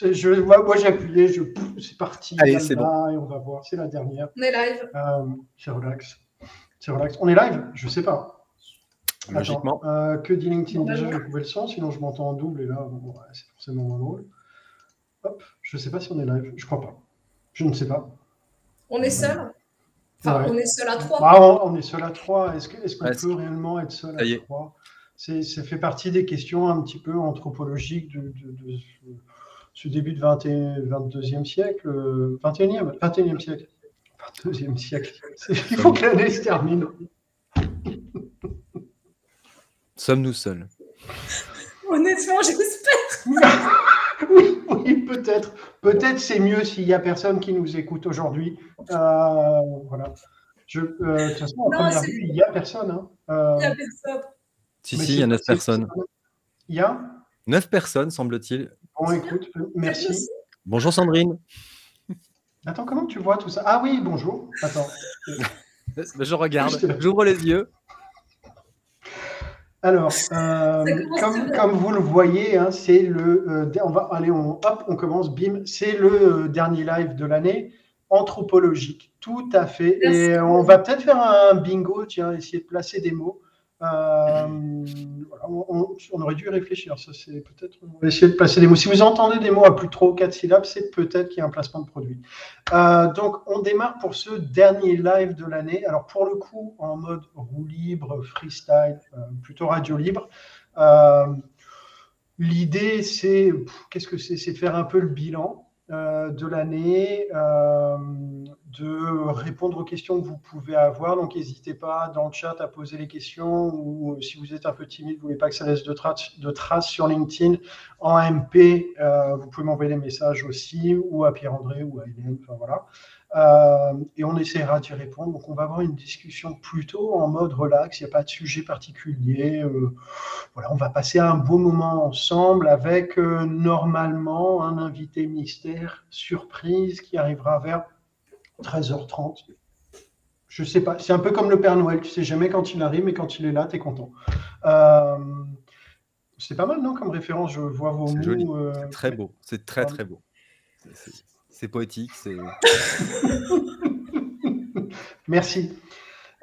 [0.00, 1.42] je, moi, moi j'ai appuyé, je,
[1.80, 2.36] c'est parti.
[2.40, 3.08] Allez, c'est bon.
[3.10, 4.28] Et on va voir, c'est la dernière.
[4.38, 4.90] On est live.
[4.94, 5.26] Euh,
[5.58, 6.18] c'est relax.
[6.78, 7.16] C'est relax.
[7.20, 7.64] On est live?
[7.74, 8.44] Je sais pas.
[9.30, 9.78] Logiquement.
[9.80, 10.84] Attends, euh, que dit LinkedIn?
[10.84, 13.24] Déjà, je vais couper le son, sinon je m'entends en double et là, bon, ouais,
[13.32, 14.24] c'est forcément moins drôle.
[15.24, 16.52] Hop, je sais pas si on est live.
[16.56, 16.96] Je crois pas.
[17.52, 18.08] Je ne sais pas.
[18.88, 19.52] On est seul?
[20.20, 20.50] Enfin, Ouais.
[20.50, 21.18] on est seul à trois.
[21.22, 22.54] Ah, on, on est seul à trois.
[22.54, 24.44] Est-ce que- est-ce qu'on Ouais, peut réellement être seul à est.
[24.44, 24.74] trois?
[25.16, 28.78] C'est- Ça fait partie des questions un petit peu anthropologiques de, de- de
[29.76, 33.66] ce, début de 21 22e siècle, euh, 21e, 21e siècle.
[34.44, 35.12] 22e siècle.
[35.48, 36.86] Il faut que l'année se termine.
[39.96, 40.66] Sommes-nous seuls?
[41.88, 42.92] Honnêtement, j'espère.
[44.30, 45.52] Oui, oui, peut-être.
[45.82, 48.58] Peut-être c'est mieux s'il n'y a personne qui nous écoute aujourd'hui.
[48.90, 50.14] Euh, voilà.
[50.66, 50.88] Je, euh,
[51.24, 52.90] de toute façon, à Non, première vue, il n'y a personne.
[52.92, 53.10] hein.
[53.28, 54.22] Euh, Il y a personne.
[54.82, 55.86] Si, mais si, il y a neuf c'est- personnes.
[56.70, 56.98] Il y a?
[57.46, 58.70] Neuf personnes, semble-t-il.
[58.98, 60.28] Bon, écoute, euh, merci.
[60.64, 61.38] Bonjour Sandrine.
[62.64, 63.62] Attends, comment tu vois tout ça?
[63.64, 64.50] Ah oui, bonjour.
[64.62, 64.86] Attends.
[65.96, 67.70] Je regarde, j'ouvre les yeux.
[69.82, 70.84] Alors, euh,
[71.54, 73.48] comme, vous le voyez, hein, c'est le.
[73.48, 75.32] euh, on va aller, on, hop, on commence.
[75.32, 77.72] Bim, c'est le euh, dernier live de l'année
[78.10, 79.12] anthropologique.
[79.20, 79.98] Tout à fait.
[80.02, 80.18] Merci.
[80.18, 82.04] Et on va peut-être faire un bingo.
[82.06, 83.40] Tiens, essayer de placer des mots.
[83.82, 84.86] Euh,
[85.46, 86.98] on, aurait dû réfléchir.
[86.98, 87.78] Ça, c'est peut-être.
[87.82, 88.76] De placer des mots.
[88.76, 91.38] Si vous entendez des mots à plus de 3 ou 4 syllabes, c'est peut-être qu'il
[91.38, 92.20] y a un placement de produit.
[92.72, 95.84] Euh, donc, on démarre pour ce dernier live de l'année.
[95.84, 100.28] Alors, pour le coup, en mode roue libre, freestyle, euh, plutôt radio libre.
[102.38, 103.52] L'idée, c'est
[103.90, 104.34] qu'est-ce que c'est?
[104.52, 107.28] De faire un peu le bilan de l'année,
[108.78, 111.16] de répondre aux questions que vous pouvez avoir.
[111.16, 114.72] Donc, n'hésitez pas dans le chat à poser les questions ou si vous êtes un
[114.72, 117.56] peu timide, vous voulez pas que ça laisse de, traces de traces sur LinkedIn,
[118.00, 122.38] en MP, euh, vous pouvez m'envoyer des messages aussi, ou à Pierre-André ou à Hélène,
[122.42, 122.86] enfin voilà.
[123.34, 125.32] Euh, et on essaiera d'y répondre.
[125.32, 128.28] Donc, on va avoir une discussion plutôt en mode relax, il n'y a pas de
[128.28, 129.62] sujet particulier.
[129.62, 129.94] euh,
[130.54, 137.18] voilà, on va passer un beau moment ensemble avec normalement un invité mystère surprise qui
[137.18, 137.84] arrivera vers
[138.62, 139.44] 13h30.
[140.48, 142.82] Je sais pas, c'est un peu comme le Père Noël, tu sais jamais quand il
[142.82, 144.10] arrive, mais quand il est là, tu es content.
[144.64, 145.18] Euh,
[146.38, 148.22] c'est pas mal, non, comme référence, je vois vos mots.
[148.22, 148.46] joli.
[148.48, 150.22] euh, C'est très beau, c'est très très beau.
[151.50, 152.36] C'est- poétique, c'est.
[155.28, 155.72] Merci.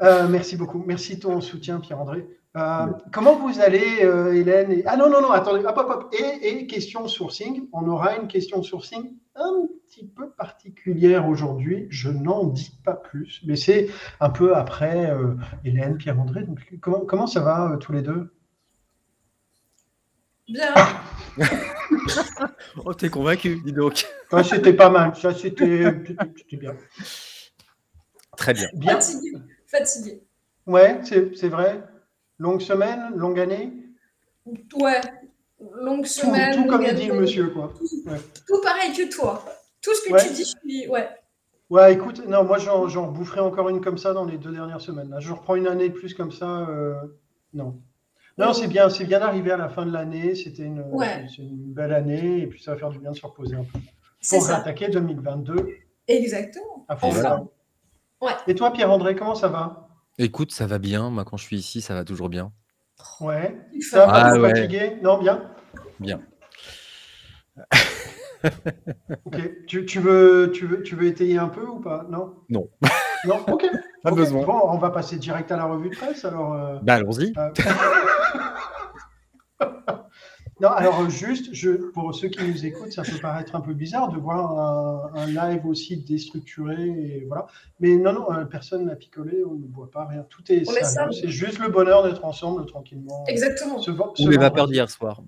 [0.02, 0.84] Euh, merci beaucoup.
[0.86, 2.28] Merci ton soutien, Pierre-André.
[2.56, 5.66] Euh, comment vous allez, euh, Hélène et- Ah non, non, non, attendez.
[5.66, 6.16] Hop, hop, hop.
[6.16, 7.68] Et, et question sourcing.
[7.74, 11.88] On aura une question sourcing un petit peu particulière aujourd'hui.
[11.90, 15.34] Je n'en dis pas plus, mais c'est un peu après euh,
[15.66, 16.44] Hélène, Pierre-André.
[16.44, 18.32] Donc, comment, comment ça va euh, tous les deux?
[20.48, 20.74] Bien.
[22.86, 24.06] Oh, t'es convaincu, dis donc.
[24.30, 25.16] Ça, C'était pas mal.
[25.16, 25.84] Ça, c'était
[26.36, 26.76] c'était bien.
[28.38, 28.68] Très bien.
[28.74, 28.94] Bien.
[29.00, 29.32] Fatigué.
[29.68, 30.24] Fatigué.
[30.68, 31.84] Ouais, c'est c'est vrai?
[32.40, 33.74] Longue semaine, longue année.
[34.76, 35.02] Ouais.
[35.82, 36.54] Longue semaine.
[36.56, 37.72] tout comme longue il dit le monsieur, quoi.
[38.06, 38.18] Ouais.
[38.48, 39.44] Tout pareil que toi.
[39.82, 40.22] Tout ce que Ouais.
[40.28, 40.88] tu dis, je suis.
[40.90, 41.08] Ouais.
[41.70, 44.82] Ouais, écoute, non, moi j'en j'en boufferai encore une comme ça dans les deux dernières
[44.82, 45.10] semaines.
[45.10, 45.20] Là.
[45.20, 46.68] Je reprends une année de plus comme ça.
[46.70, 46.96] euh,
[47.54, 47.80] non.
[48.38, 50.36] Non, c'est bien, c'est bien d'arriver à la fin de l'année.
[50.36, 51.26] C'était une, Ouais.
[51.34, 53.64] c'est une belle année et puis ça va faire du bien de se reposer un
[53.64, 53.80] peu.
[54.20, 54.58] C'est Pour ça.
[54.58, 55.70] attaquer 2022
[56.08, 56.86] Exactement.
[56.90, 57.48] Enfin.
[58.22, 58.32] Ouais.
[58.48, 59.88] Et toi, Pierre-André, comment ça va?
[60.18, 61.10] Écoute, ça va bien.
[61.10, 62.52] Moi, quand je suis ici, ça va toujours bien.
[63.20, 63.58] Ouais.
[63.74, 64.50] Il Ça va, Ah ouais.
[64.56, 64.98] fatigué?
[65.02, 65.52] Non, bien.
[66.00, 66.22] Bien.
[69.26, 69.40] Ok.
[69.68, 72.06] Tu, tu veux, tu veux, tu veux étayer un peu ou pas?
[72.10, 72.36] Non?
[72.50, 72.70] Non.
[73.26, 73.40] Non?
[73.48, 73.66] Ok.
[74.04, 74.46] Pas besoin.
[74.46, 76.54] Bon, on va passer direct à la revue de presse alors.
[76.54, 77.32] euh, Bah, allons-y.
[77.38, 77.52] Euh,
[80.64, 84.10] non, alors juste, je, pour ceux qui nous écoutent, ça peut paraître un peu bizarre
[84.14, 84.58] de voir
[85.14, 87.48] un, un live aussi déstructuré, et voilà.
[87.82, 90.64] Mais non, non, euh, personne n'a picolé, on ne boit pas rien, tout est.
[90.64, 93.26] C'est juste le bonheur d'être ensemble tranquillement.
[93.28, 93.78] Exactement.
[93.80, 95.22] Ce vo- ce Ou les vapeurs d'hier soir.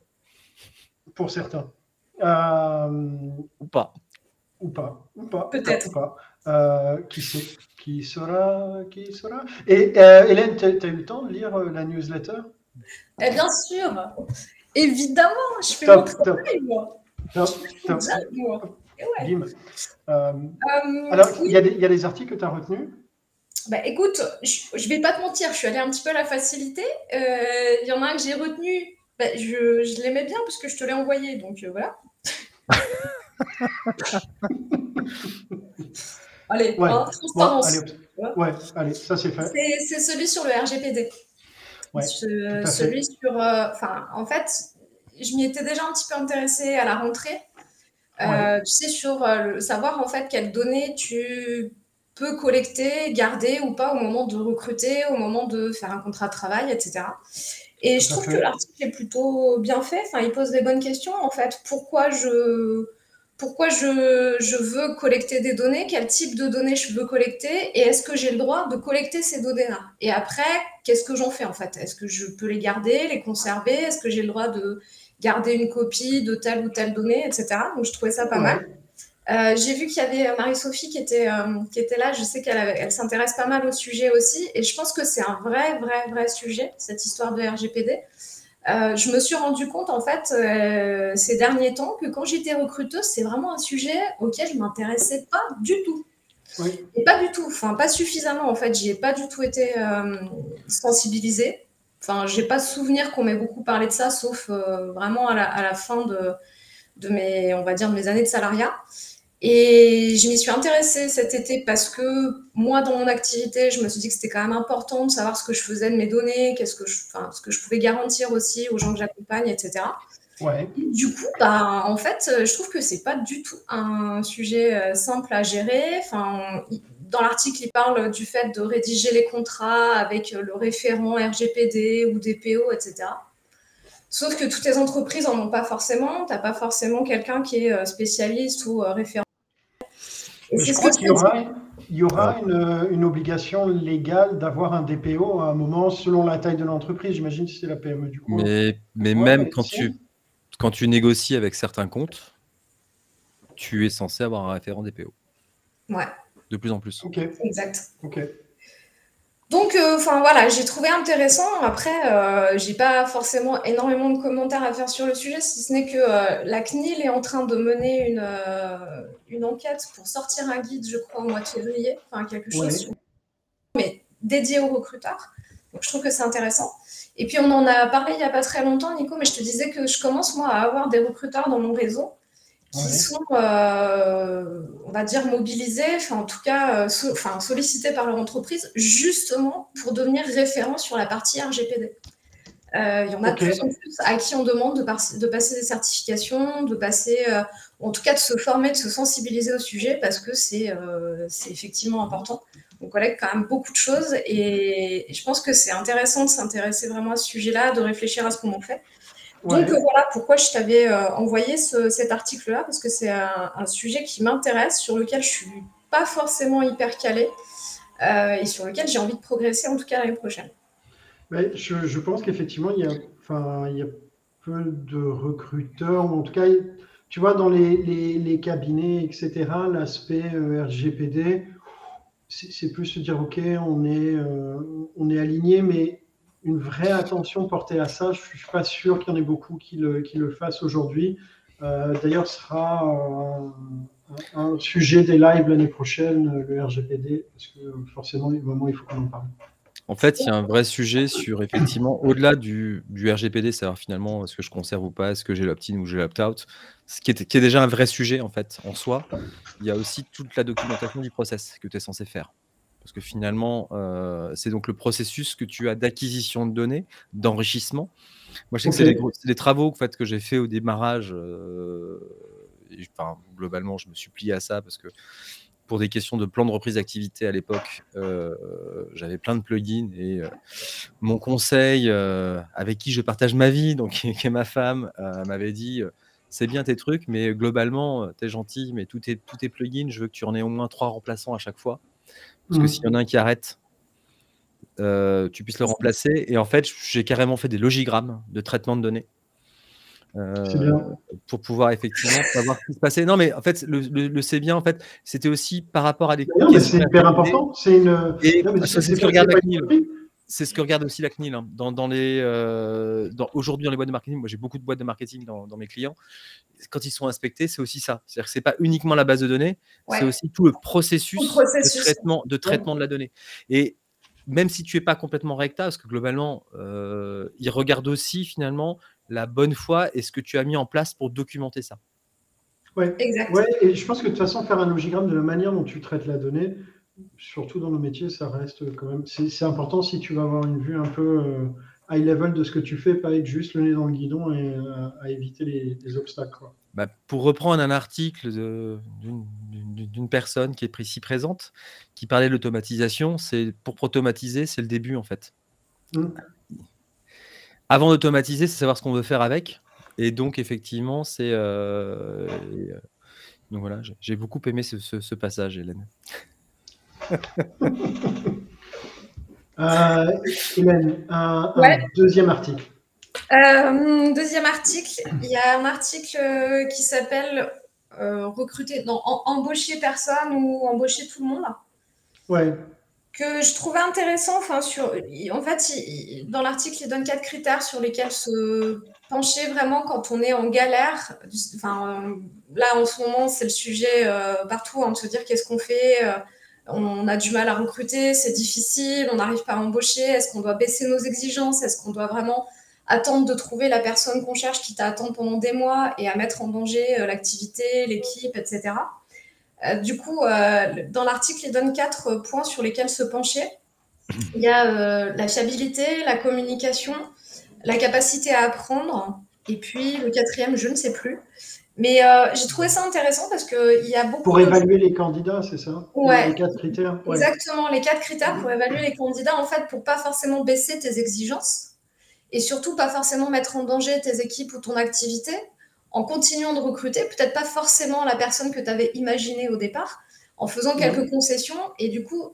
[1.14, 1.70] Pour certains.
[2.24, 2.88] Euh,
[3.60, 3.94] Ou pas.
[4.62, 5.88] ou pas, ou pas, Peut-être.
[5.88, 6.16] ou pas.
[6.48, 11.24] Euh, qui sait Qui sera Qui sera Et euh, Hélène, tu as, eu le temps
[11.24, 12.40] de lire euh, la newsletter?
[13.22, 13.94] Eh bien sûr.
[14.76, 16.98] Évidemment, je fais Top, mon top, travail, moi.
[17.34, 17.50] top,
[17.82, 18.02] Je top.
[18.02, 18.62] fais ça, moi.
[19.00, 19.36] Ouais.
[19.36, 19.46] Euh,
[20.10, 20.34] Euh,
[21.12, 21.52] Alors, il oui.
[21.52, 22.90] y, a des, il y a des articles que tu as retenus?
[23.68, 26.14] Bah écoute, je, je vais pas te mentir, je suis allée un petit peu à
[26.14, 26.84] la facilité.
[27.14, 27.18] Euh,
[27.82, 30.68] Il y en a un que j'ai retenu, bah, je, je l'aimais bien parce que
[30.70, 31.98] je te l'ai envoyé, donc euh, voilà.
[36.50, 36.90] allez, Ouais.
[36.90, 37.78] hein, Bon, transparence.
[37.78, 37.92] allez,
[38.38, 39.52] ouais, allez, ça c'est fait.
[39.88, 41.10] C'est celui sur le RGPD.
[41.96, 42.72] Ouais, Ce- tout à fait.
[42.72, 43.40] celui sur.
[43.42, 44.50] euh, Enfin, en fait,
[45.20, 47.42] je m'y étais déjà un petit peu intéressée à la rentrée.
[48.66, 51.72] tu sais, sur le savoir en fait quelles données tu
[52.16, 56.28] peux collecter, garder ou pas au moment de recruter, au moment de faire un contrat
[56.28, 57.06] de travail, etc.
[57.82, 60.02] Et je trouve que l'article est plutôt bien fait.
[60.08, 61.60] Enfin, il pose des bonnes questions en fait.
[61.68, 62.86] Pourquoi je
[63.38, 67.82] pourquoi je, je, veux collecter des données, quel type de données je veux collecter et
[67.82, 69.80] est-ce que j'ai le droit de collecter ces données-là?
[70.00, 70.44] Et après,
[70.84, 71.78] qu'est-ce que j'en fais en fait?
[71.78, 73.74] Est-ce que je peux les garder, les conserver?
[73.74, 74.80] Est-ce que j'ai le droit de
[75.20, 77.48] garder une copie de telle ou telle donnée, etc.
[77.76, 78.68] Donc je trouvais ça pas mal.
[79.28, 82.14] Euh, j'ai vu qu'il y avait Marie-Sophie qui, était euh, qui était là.
[82.14, 84.50] Je sais qu'elle elle, s'intéresse pas mal au sujet aussi.
[84.54, 88.02] Et je pense que c'est un vrai, vrai, vrai sujet, cette histoire de RGPD.
[88.68, 92.54] Euh, je me suis rendu compte, en fait, euh, ces derniers temps, que quand j'étais
[92.54, 96.06] recruteuse, c'est vraiment un sujet auquel je m'intéressais pas du tout.
[96.96, 98.74] Et pas du tout, enfin, pas suffisamment, en fait.
[98.74, 100.18] J'y ai pas du tout été euh,
[100.68, 101.68] sensibilisée.
[102.02, 105.62] Enfin, j'ai pas souvenir qu'on m'ait beaucoup parlé de ça, sauf vraiment à la, à
[105.64, 106.34] la fin de,
[106.98, 108.72] de, mes, on va dire, de mes années de salariat.
[109.48, 113.90] Et je m'y suis intéressée cet été parce que moi, dans mon activité, je me
[113.90, 116.08] suis dit que c'était quand même important de savoir ce que je faisais de mes
[116.08, 119.48] données, qu'est-ce que je, enfin, ce que je pouvais garantir aussi aux gens que j'accompagne,
[119.48, 119.86] etc.
[120.42, 120.68] Ouais.
[120.76, 124.96] du coup, bah, en fait, je trouve que c'est pas du tout un sujet euh,
[124.96, 126.00] simple à gérer.
[126.00, 126.66] Enfin,
[127.12, 132.18] dans l'article, il parle du fait de rédiger les contrats avec le référent RGPD ou
[132.18, 133.10] DPO, etc.
[134.10, 136.26] Sauf que toutes les entreprises n'en ont pas forcément.
[136.26, 138.94] Tu n'as pas forcément quelqu'un qui est euh, spécialiste ou euh,
[140.58, 141.34] je crois qu'il y aura,
[141.90, 146.38] il y aura une, une, obligation légale d'avoir un DPO à un moment selon la
[146.38, 147.16] taille de l'entreprise.
[147.16, 148.36] J'imagine si c'est la PME du coup.
[148.36, 149.94] Mais, mais même quand tu,
[150.58, 152.36] quand tu négocies avec certains comptes,
[153.56, 155.14] tu es censé avoir un référent DPO.
[155.90, 156.06] Ouais.
[156.50, 157.04] De plus en plus.
[157.04, 157.18] Ok.
[157.44, 157.92] Exact.
[158.04, 158.20] Ok.
[159.52, 161.48] Donc, euh, enfin voilà, j'ai trouvé intéressant.
[161.62, 165.72] Après, euh, j'ai pas forcément énormément de commentaires à faire sur le sujet, si ce
[165.72, 168.28] n'est que euh, la CNIL est en train de mener une,
[169.28, 172.90] une enquête pour sortir un guide, je crois, au mois de février, enfin quelque chose,
[173.76, 175.32] mais dédié aux recruteurs.
[175.74, 176.72] Donc, je trouve que c'est intéressant.
[177.16, 179.36] Et puis, on en a parlé il n'y a pas très longtemps, Nico, mais je
[179.36, 182.14] te disais que je commence, moi, à avoir des recruteurs dans mon réseau
[182.76, 188.06] qui sont, euh, on va dire, mobilisés, enfin, en tout cas, euh, enfin, sollicités par
[188.06, 191.98] leur entreprise, justement pour devenir référents sur la partie RGPD.
[192.76, 195.28] Euh, il y en a de plus en plus à qui on demande de, de
[195.28, 197.26] passer des certifications, de passer,
[197.80, 200.74] en tout cas de se former, de se sensibiliser au sujet parce que c'est
[201.50, 202.42] effectivement important.
[202.82, 206.30] On collecte quand même beaucoup de choses et, et je pense que c'est intéressant de
[206.30, 208.82] s'intéresser vraiment à ce sujet-là, de réfléchir à ce qu'on en fait.
[209.46, 214.04] Donc euh, voilà pourquoi je t'avais euh, envoyé cet article-là, parce que c'est un, sujet
[214.04, 217.30] qui m'intéresse, sur lequel je suis pas forcément hyper calée
[218.02, 220.50] euh, et sur lequel j'ai envie de progresser, en tout cas l'année prochaine.
[221.32, 223.88] je, pense qu'effectivement, il, y a, enfin, il y a
[224.44, 226.46] peu de recruteurs, ou en tout cas,
[227.10, 231.48] tu vois, dans les, cabinets, etc., l'aspect RGPD,
[232.30, 234.16] c'est plus se dire, OK, on est,
[234.98, 236.05] on est aligné, mais
[236.46, 238.12] une vraie attention portée à ça.
[238.14, 240.64] Je ne suis pas sûr qu'il y en ait beaucoup qui le, qui le fassent
[240.64, 241.18] aujourd'hui.
[241.62, 242.86] Euh, d'ailleurs, ce sera
[244.36, 247.60] un, sujet des lives l'année prochaine, le RGPD, parce que
[247.94, 249.26] forcément, moment, il faut qu'on en parle.
[249.88, 253.78] En fait, il y a un vrai sujet sur, effectivement, au-delà du, du, RGPD, savoir
[253.78, 256.48] finalement est-ce que je conserve ou pas, est-ce que j'ai l'opt-in ou j'ai l'opt-out,
[256.88, 259.08] ce qui est, qui est, déjà un vrai sujet, en fait, en soi.
[259.62, 262.34] Il y a aussi toute la documentation du process que tu es censé faire.
[262.86, 267.90] Parce que finalement, euh, c'est donc le processus que tu as d'acquisition de données, d'enrichissement.
[268.52, 271.12] Moi, je sais que c'est des, travaux en fait, que j'ai fait au démarrage.
[271.12, 272.00] Euh,
[272.96, 274.88] enfin, globalement, je me suis plié à ça parce que
[275.66, 278.36] pour des questions de plan de reprise d'activité à l'époque, euh,
[278.94, 280.22] j'avais plein de plugins et
[281.02, 283.90] mon conseil, avec qui je partage ma vie, donc
[284.20, 284.92] qui est ma femme,
[285.26, 285.82] m'avait dit
[286.30, 289.90] c'est bien tes trucs, mais globalement, tu es gentil, mais tous tes, tous tes plugins,
[289.90, 291.80] je veux que tu en aies au moins trois remplaçants à chaque fois.
[292.48, 292.68] Parce que mmh.
[292.68, 293.60] s'il y en a un qui arrête,
[294.80, 296.26] euh, tu puisses le remplacer.
[296.28, 299.08] Et en fait, j'ai carrément fait des logigrammes de traitement de données.
[300.18, 300.72] Euh,
[301.28, 303.06] pour pouvoir effectivement savoir ce qui se passait.
[303.06, 306.16] Non, mais en fait, le, le, c'est bien, en fait, c'était aussi par rapport à
[306.16, 306.26] des.
[306.58, 307.54] c'est hyper important.
[307.54, 307.86] C'est une.
[307.86, 309.62] que regarde la CNIL.
[310.28, 311.36] C'est ce que regarde aussi la CNIL.
[311.36, 311.48] Hein.
[311.52, 314.64] Dans, dans, les, euh, dans, aujourd'hui, dans les boîtes de marketing, moi j'ai beaucoup de
[314.64, 315.96] boîtes de marketing dans, dans mes clients
[316.70, 318.02] quand ils sont inspectés, c'est aussi ça.
[318.06, 319.58] C'est-à-dire que ce n'est pas uniquement la base de données,
[319.90, 323.12] c'est aussi tout le processus, De, traitement, de traitement de la donnée.
[323.50, 323.78] Et
[324.28, 328.80] même si tu n'es pas complètement recta, parce que globalement, euh, ils regardent aussi finalement
[329.10, 331.78] la bonne foi et ce que tu as mis en place pour documenter ça.
[332.76, 335.54] Oui, ouais, et je pense que de toute façon, faire un logigramme de la manière
[335.54, 336.58] dont tu traites la donnée,
[337.18, 339.06] surtout dans nos métiers, ça reste quand même.
[339.06, 341.20] C'est important si tu vas avoir une vue un peu.
[341.20, 341.48] Euh,
[341.92, 344.34] high level de ce que tu fais, pas être juste le nez dans le guidon
[344.34, 344.56] et
[345.04, 346.46] à éviter les, obstacles.
[346.74, 351.54] Bah, pour reprendre un article d'une personne qui est ici présente,
[351.94, 355.36] qui parlait de l'automatisation, c'est pour automatiser, c'est le début en fait.
[355.96, 356.08] Mmh.
[357.70, 359.62] Avant d'automatiser, c'est savoir ce qu'on veut faire avec.
[359.98, 361.32] Et donc, effectivement, c'est.
[361.32, 362.80] Euh, euh,
[363.52, 365.88] donc voilà, j'ai beaucoup aimé ce, passage, Hélène.
[369.60, 370.12] Euh,
[370.58, 371.54] Hélène, un,
[371.96, 372.64] deuxième article.
[373.32, 377.52] Euh, deuxième article, il y a un article qui s'appelle
[377.98, 381.46] recruter, non, embaucher personne ou embaucher tout le monde.
[382.28, 382.54] Ouais
[383.18, 384.38] que je trouvais intéressant.
[384.38, 384.94] Enfin, sur,
[385.32, 385.74] en fait,
[386.28, 390.50] dans l'article, il donne quatre critères sur lesquels se pencher vraiment quand on est en
[390.50, 391.18] galère.
[391.56, 392.16] Enfin,
[392.54, 395.60] là, en ce moment, c'est le sujet euh, partout, hein, de se dire qu'est-ce qu'on
[395.60, 396.04] fait.
[396.68, 400.02] On a du mal à recruter, c'est difficile, on n'arrive pas à embaucher.
[400.02, 402.48] Est-ce qu'on doit baisser nos exigences Est-ce qu'on doit vraiment
[402.88, 406.16] attendre de trouver la personne qu'on cherche, quitte à attendre pendant des mois et à
[406.16, 408.74] mettre en danger euh, l'activité, l'équipe, etc.
[409.66, 413.44] Euh, du coup, euh, dans l'article, il donne quatre points sur lesquels se pencher.
[414.36, 416.94] Il y a la fiabilité, la communication,
[417.64, 419.20] la capacité à apprendre,
[419.50, 421.20] et puis le quatrième, je ne sais plus.
[421.78, 422.00] Mais
[422.34, 424.24] j'ai trouvé ça intéressant parce qu'il y a beaucoup.
[424.24, 425.88] Pour évaluer les candidats, c'est ça?
[425.94, 426.30] Ouais.
[426.30, 427.00] Les quatre critères.
[427.08, 431.00] Exactement, les quatre critères pour évaluer les candidats, en fait, pour pas forcément baisser tes
[431.00, 431.72] exigences
[432.32, 435.32] et surtout pas forcément mettre en danger tes équipes ou ton activité,
[435.92, 440.02] en continuant de recruter, peut-être pas forcément la personne que tu avais imaginée au départ,
[440.36, 441.60] en faisant quelques concessions.
[441.80, 442.34] Et du coup,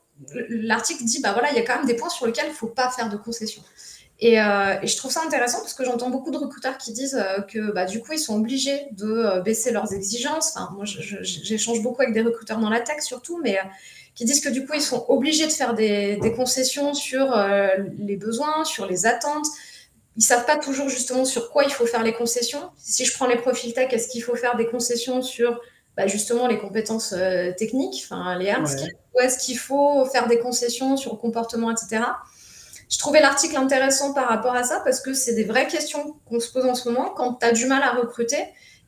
[0.49, 2.55] l'article dit, bah voilà, il y a quand même des points sur lesquels il ne
[2.55, 3.61] faut pas faire de concessions.
[4.23, 7.41] Euh, et, je trouve ça intéressant parce que j'entends beaucoup de recruteurs qui disent euh,
[7.41, 10.53] que bah, du coup, ils sont obligés de euh, baisser leurs exigences.
[10.55, 13.57] Enfin, moi, j'échange beaucoup avec des recruteurs dans la tech surtout, mais
[14.13, 17.33] qui disent que du coup, ils sont obligés de faire des, des concessions sur
[17.97, 19.47] les besoins, sur les attentes,
[20.17, 22.69] ils savent pas toujours justement sur quoi il faut faire les concessions.
[22.77, 25.59] Si je prends les profils tech, est-ce qu'il faut faire des concessions sur
[25.95, 30.27] bah, justement les compétences euh, techniques, enfin les hard skills, ou est-ce qu'il faut faire
[30.27, 32.03] des concessions sur le comportement, etc.
[32.91, 36.41] Je trouvais l'article intéressant par rapport à ça parce que c'est des vraies questions qu'on
[36.41, 38.37] se pose en ce moment quand tu as du mal à recruter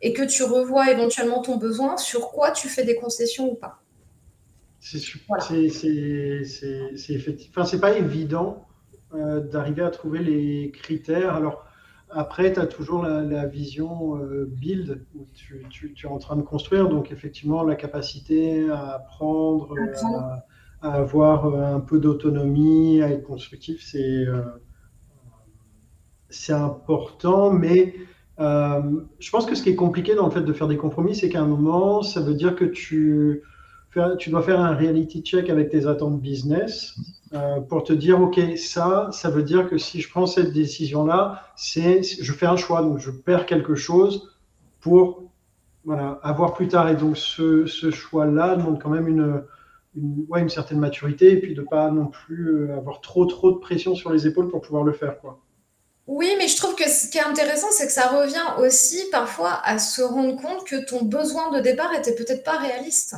[0.01, 3.79] et que tu revois éventuellement ton besoin, sur quoi tu fais des concessions ou pas.
[4.81, 4.97] C'est
[7.09, 8.67] effectivement, enfin, pas évident
[9.13, 11.33] euh, d'arriver à trouver les critères.
[11.33, 11.65] Alors,
[12.09, 16.89] après, tu as toujours la, vision euh, build où tu, es en train de construire.
[16.89, 20.45] Donc, effectivement, la capacité à apprendre, à,
[20.83, 24.25] avoir euh, un peu d'autonomie, à être constructif, c'est
[26.29, 27.51] c'est important.
[27.51, 27.95] Mais
[28.39, 31.29] je pense que ce qui est compliqué dans le fait de faire des compromis, c'est
[31.29, 33.43] qu'à un moment, ça veut dire que tu,
[34.17, 36.95] tu dois faire un reality check avec tes attentes business
[37.33, 41.43] euh, pour te dire, OK, ça, ça veut dire que si je prends cette décision-là,
[41.55, 44.31] c'est, je fais un choix, donc je perds quelque chose
[44.81, 45.23] pour
[45.85, 46.89] voilà, avoir plus tard.
[46.89, 49.43] Et donc, ce, ce choix-là demande quand même une,
[49.95, 53.51] une, ouais, une, certaine maturité et puis de pas non plus euh, avoir trop, trop
[53.51, 55.39] de pression sur les épaules pour pouvoir le faire, quoi.
[56.05, 59.61] Oui, mais je trouve que ce qui est intéressant, c'est que ça revient aussi parfois
[59.63, 63.15] à se rendre compte que ton besoin de départ était peut-être pas réaliste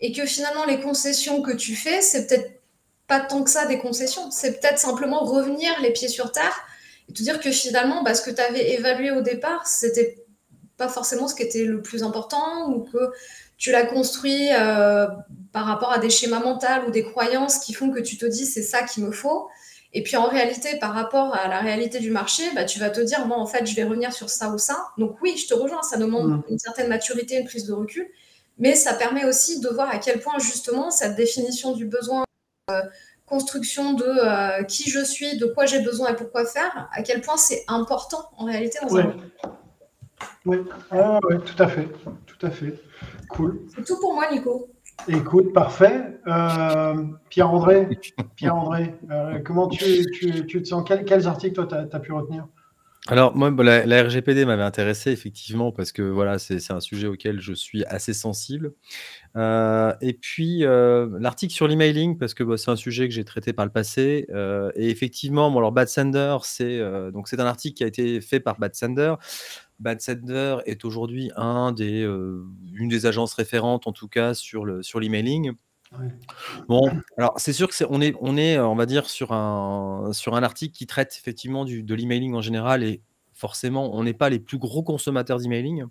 [0.00, 2.60] et que finalement les concessions que tu fais, c'est peut-être
[3.06, 4.30] pas tant que ça des concessions.
[4.30, 6.54] C'est peut-être simplement revenir les pieds sur terre
[7.08, 10.22] et te dire que finalement, bah, ce que tu avais évalué au départ, c'était
[10.76, 13.10] pas forcément ce qui était le plus important ou que
[13.56, 15.06] tu l'as construit euh,
[15.58, 18.46] par rapport à des schémas mentaux ou des croyances qui font que tu te dis
[18.46, 19.48] c'est ça qu'il me faut.
[19.92, 23.00] Et puis en réalité, par rapport à la réalité du marché, bah, tu vas te
[23.00, 24.76] dire, moi en fait, je vais revenir sur ça ou ça.
[24.98, 26.42] Donc oui, je te rejoins, ça demande mmh.
[26.50, 28.06] une certaine maturité, une prise de recul,
[28.56, 32.22] mais ça permet aussi de voir à quel point justement cette définition du besoin
[32.70, 32.80] euh,
[33.26, 37.20] construction de euh, qui je suis, de quoi j'ai besoin et pourquoi faire, à quel
[37.20, 39.02] point c'est important en réalité dans oui.
[40.46, 40.58] Oui,
[40.92, 41.88] ah, tout à fait,
[42.26, 42.74] tout à fait.
[43.28, 43.66] Cool.
[43.74, 44.70] C'est tout pour moi, Nico.
[45.06, 46.18] Écoute, parfait.
[46.26, 47.88] Euh, Pierre-André,
[48.36, 48.94] Pierre-André,
[49.44, 50.84] comment tu, tu, tu, te sens?
[50.86, 52.46] Quels, quels articles toi tu as, pu retenir?
[53.10, 57.54] Alors, moi, la, RGPD m'avait intéressé, effectivement, parce que voilà, c'est un sujet auquel je
[57.54, 58.74] suis assez sensible.
[59.34, 63.24] Euh, et puis, euh, l'article sur l'emailing, parce que bah, c'est un sujet que j'ai
[63.24, 64.26] traité par le passé.
[64.28, 66.78] Euh, et effectivement, bon, alors Bad Sender, c'est
[67.12, 69.14] donc c'est un article qui a été fait par Bad Sender.
[69.78, 75.52] Bad Sender est aujourd'hui un des, une des agences référentes, en tout cas, sur l'emailing.
[76.68, 80.10] Bon, alors c'est sûr que c'est on est on est, on va dire sur un
[80.12, 83.00] sur un article qui traite effectivement du de l'emailing en général et
[83.38, 85.84] forcément, on n'est pas les plus gros consommateurs d'emailing.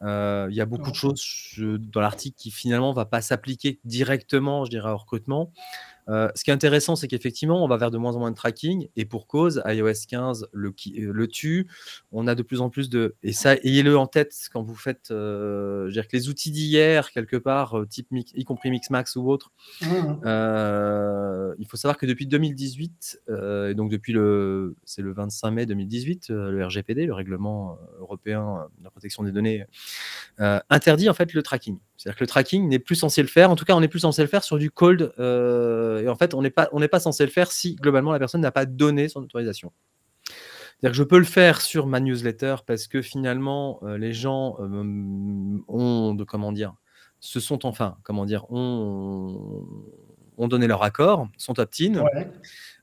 [0.00, 1.22] Euh, il y a beaucoup de choses
[1.58, 5.52] dans l'article qui finalement va pas s'appliquer directement, je dirais, au recrutement.
[6.08, 8.36] Euh, ce qui est intéressant, c'est qu'effectivement, on va vers de moins en moins de
[8.36, 11.68] tracking, et pour cause, iOS 15 le, le tue.
[12.10, 13.14] On a de plus en plus de.
[13.22, 15.06] Et ça, ayez-le en tête quand vous faites.
[15.10, 19.52] je veux dire que les outils d'hier, quelque part, type y compris Mixmax ou autre,
[19.82, 19.86] mmh.
[21.58, 24.76] il faut savoir que depuis 2018, et donc depuis le.
[24.84, 29.64] C'est le 25 mai 2018, le RGPD, le règlement européen de la protection des données,
[30.38, 31.78] interdit en fait le tracking.
[32.02, 33.52] C'est-à-dire que le tracking n'est plus censé le faire.
[33.52, 35.12] En tout cas, on n'est plus censé le faire sur du cold.
[35.20, 38.40] Euh, et en fait, on n'est pas, pas censé le faire si globalement la personne
[38.40, 39.72] n'a pas donné son autorisation.
[40.26, 44.56] C'est-à-dire que je peux le faire sur ma newsletter parce que finalement, euh, les gens
[44.58, 46.74] euh, ont, de, comment dire,
[47.20, 49.64] se sont enfin, comment dire, ont,
[50.38, 52.04] ont donné leur accord, sont opt-in.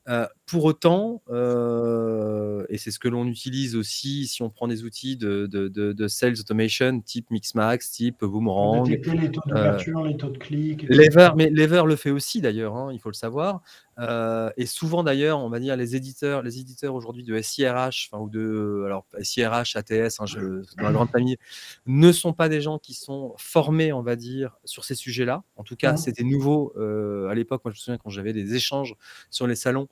[0.10, 4.84] Euh, pour autant, euh, et c'est ce que l'on utilise aussi si on prend des
[4.84, 8.89] outils de, de, sales automation type Mixmax, type Boomerang.
[8.89, 10.82] les taux d'ouverture, les taux de clics.
[10.89, 13.62] Lever, mais Lever le fait aussi d'ailleurs, hein, il faut le savoir.
[14.00, 18.30] Euh, et souvent d'ailleurs, on va dire les éditeurs, les éditeurs aujourd'hui de SIRH, ou
[18.30, 20.25] de alors SIRH, ATS, hein,
[20.78, 21.38] dans la grande famille,
[21.86, 25.44] ne sont pas des gens qui sont formés, on va dire, sur ces sujets-là.
[25.58, 27.62] En tout cas, c'était nouveau à l'époque.
[27.63, 28.96] Moi, je me souviens quand j'avais des échanges
[29.30, 29.88] sur les salons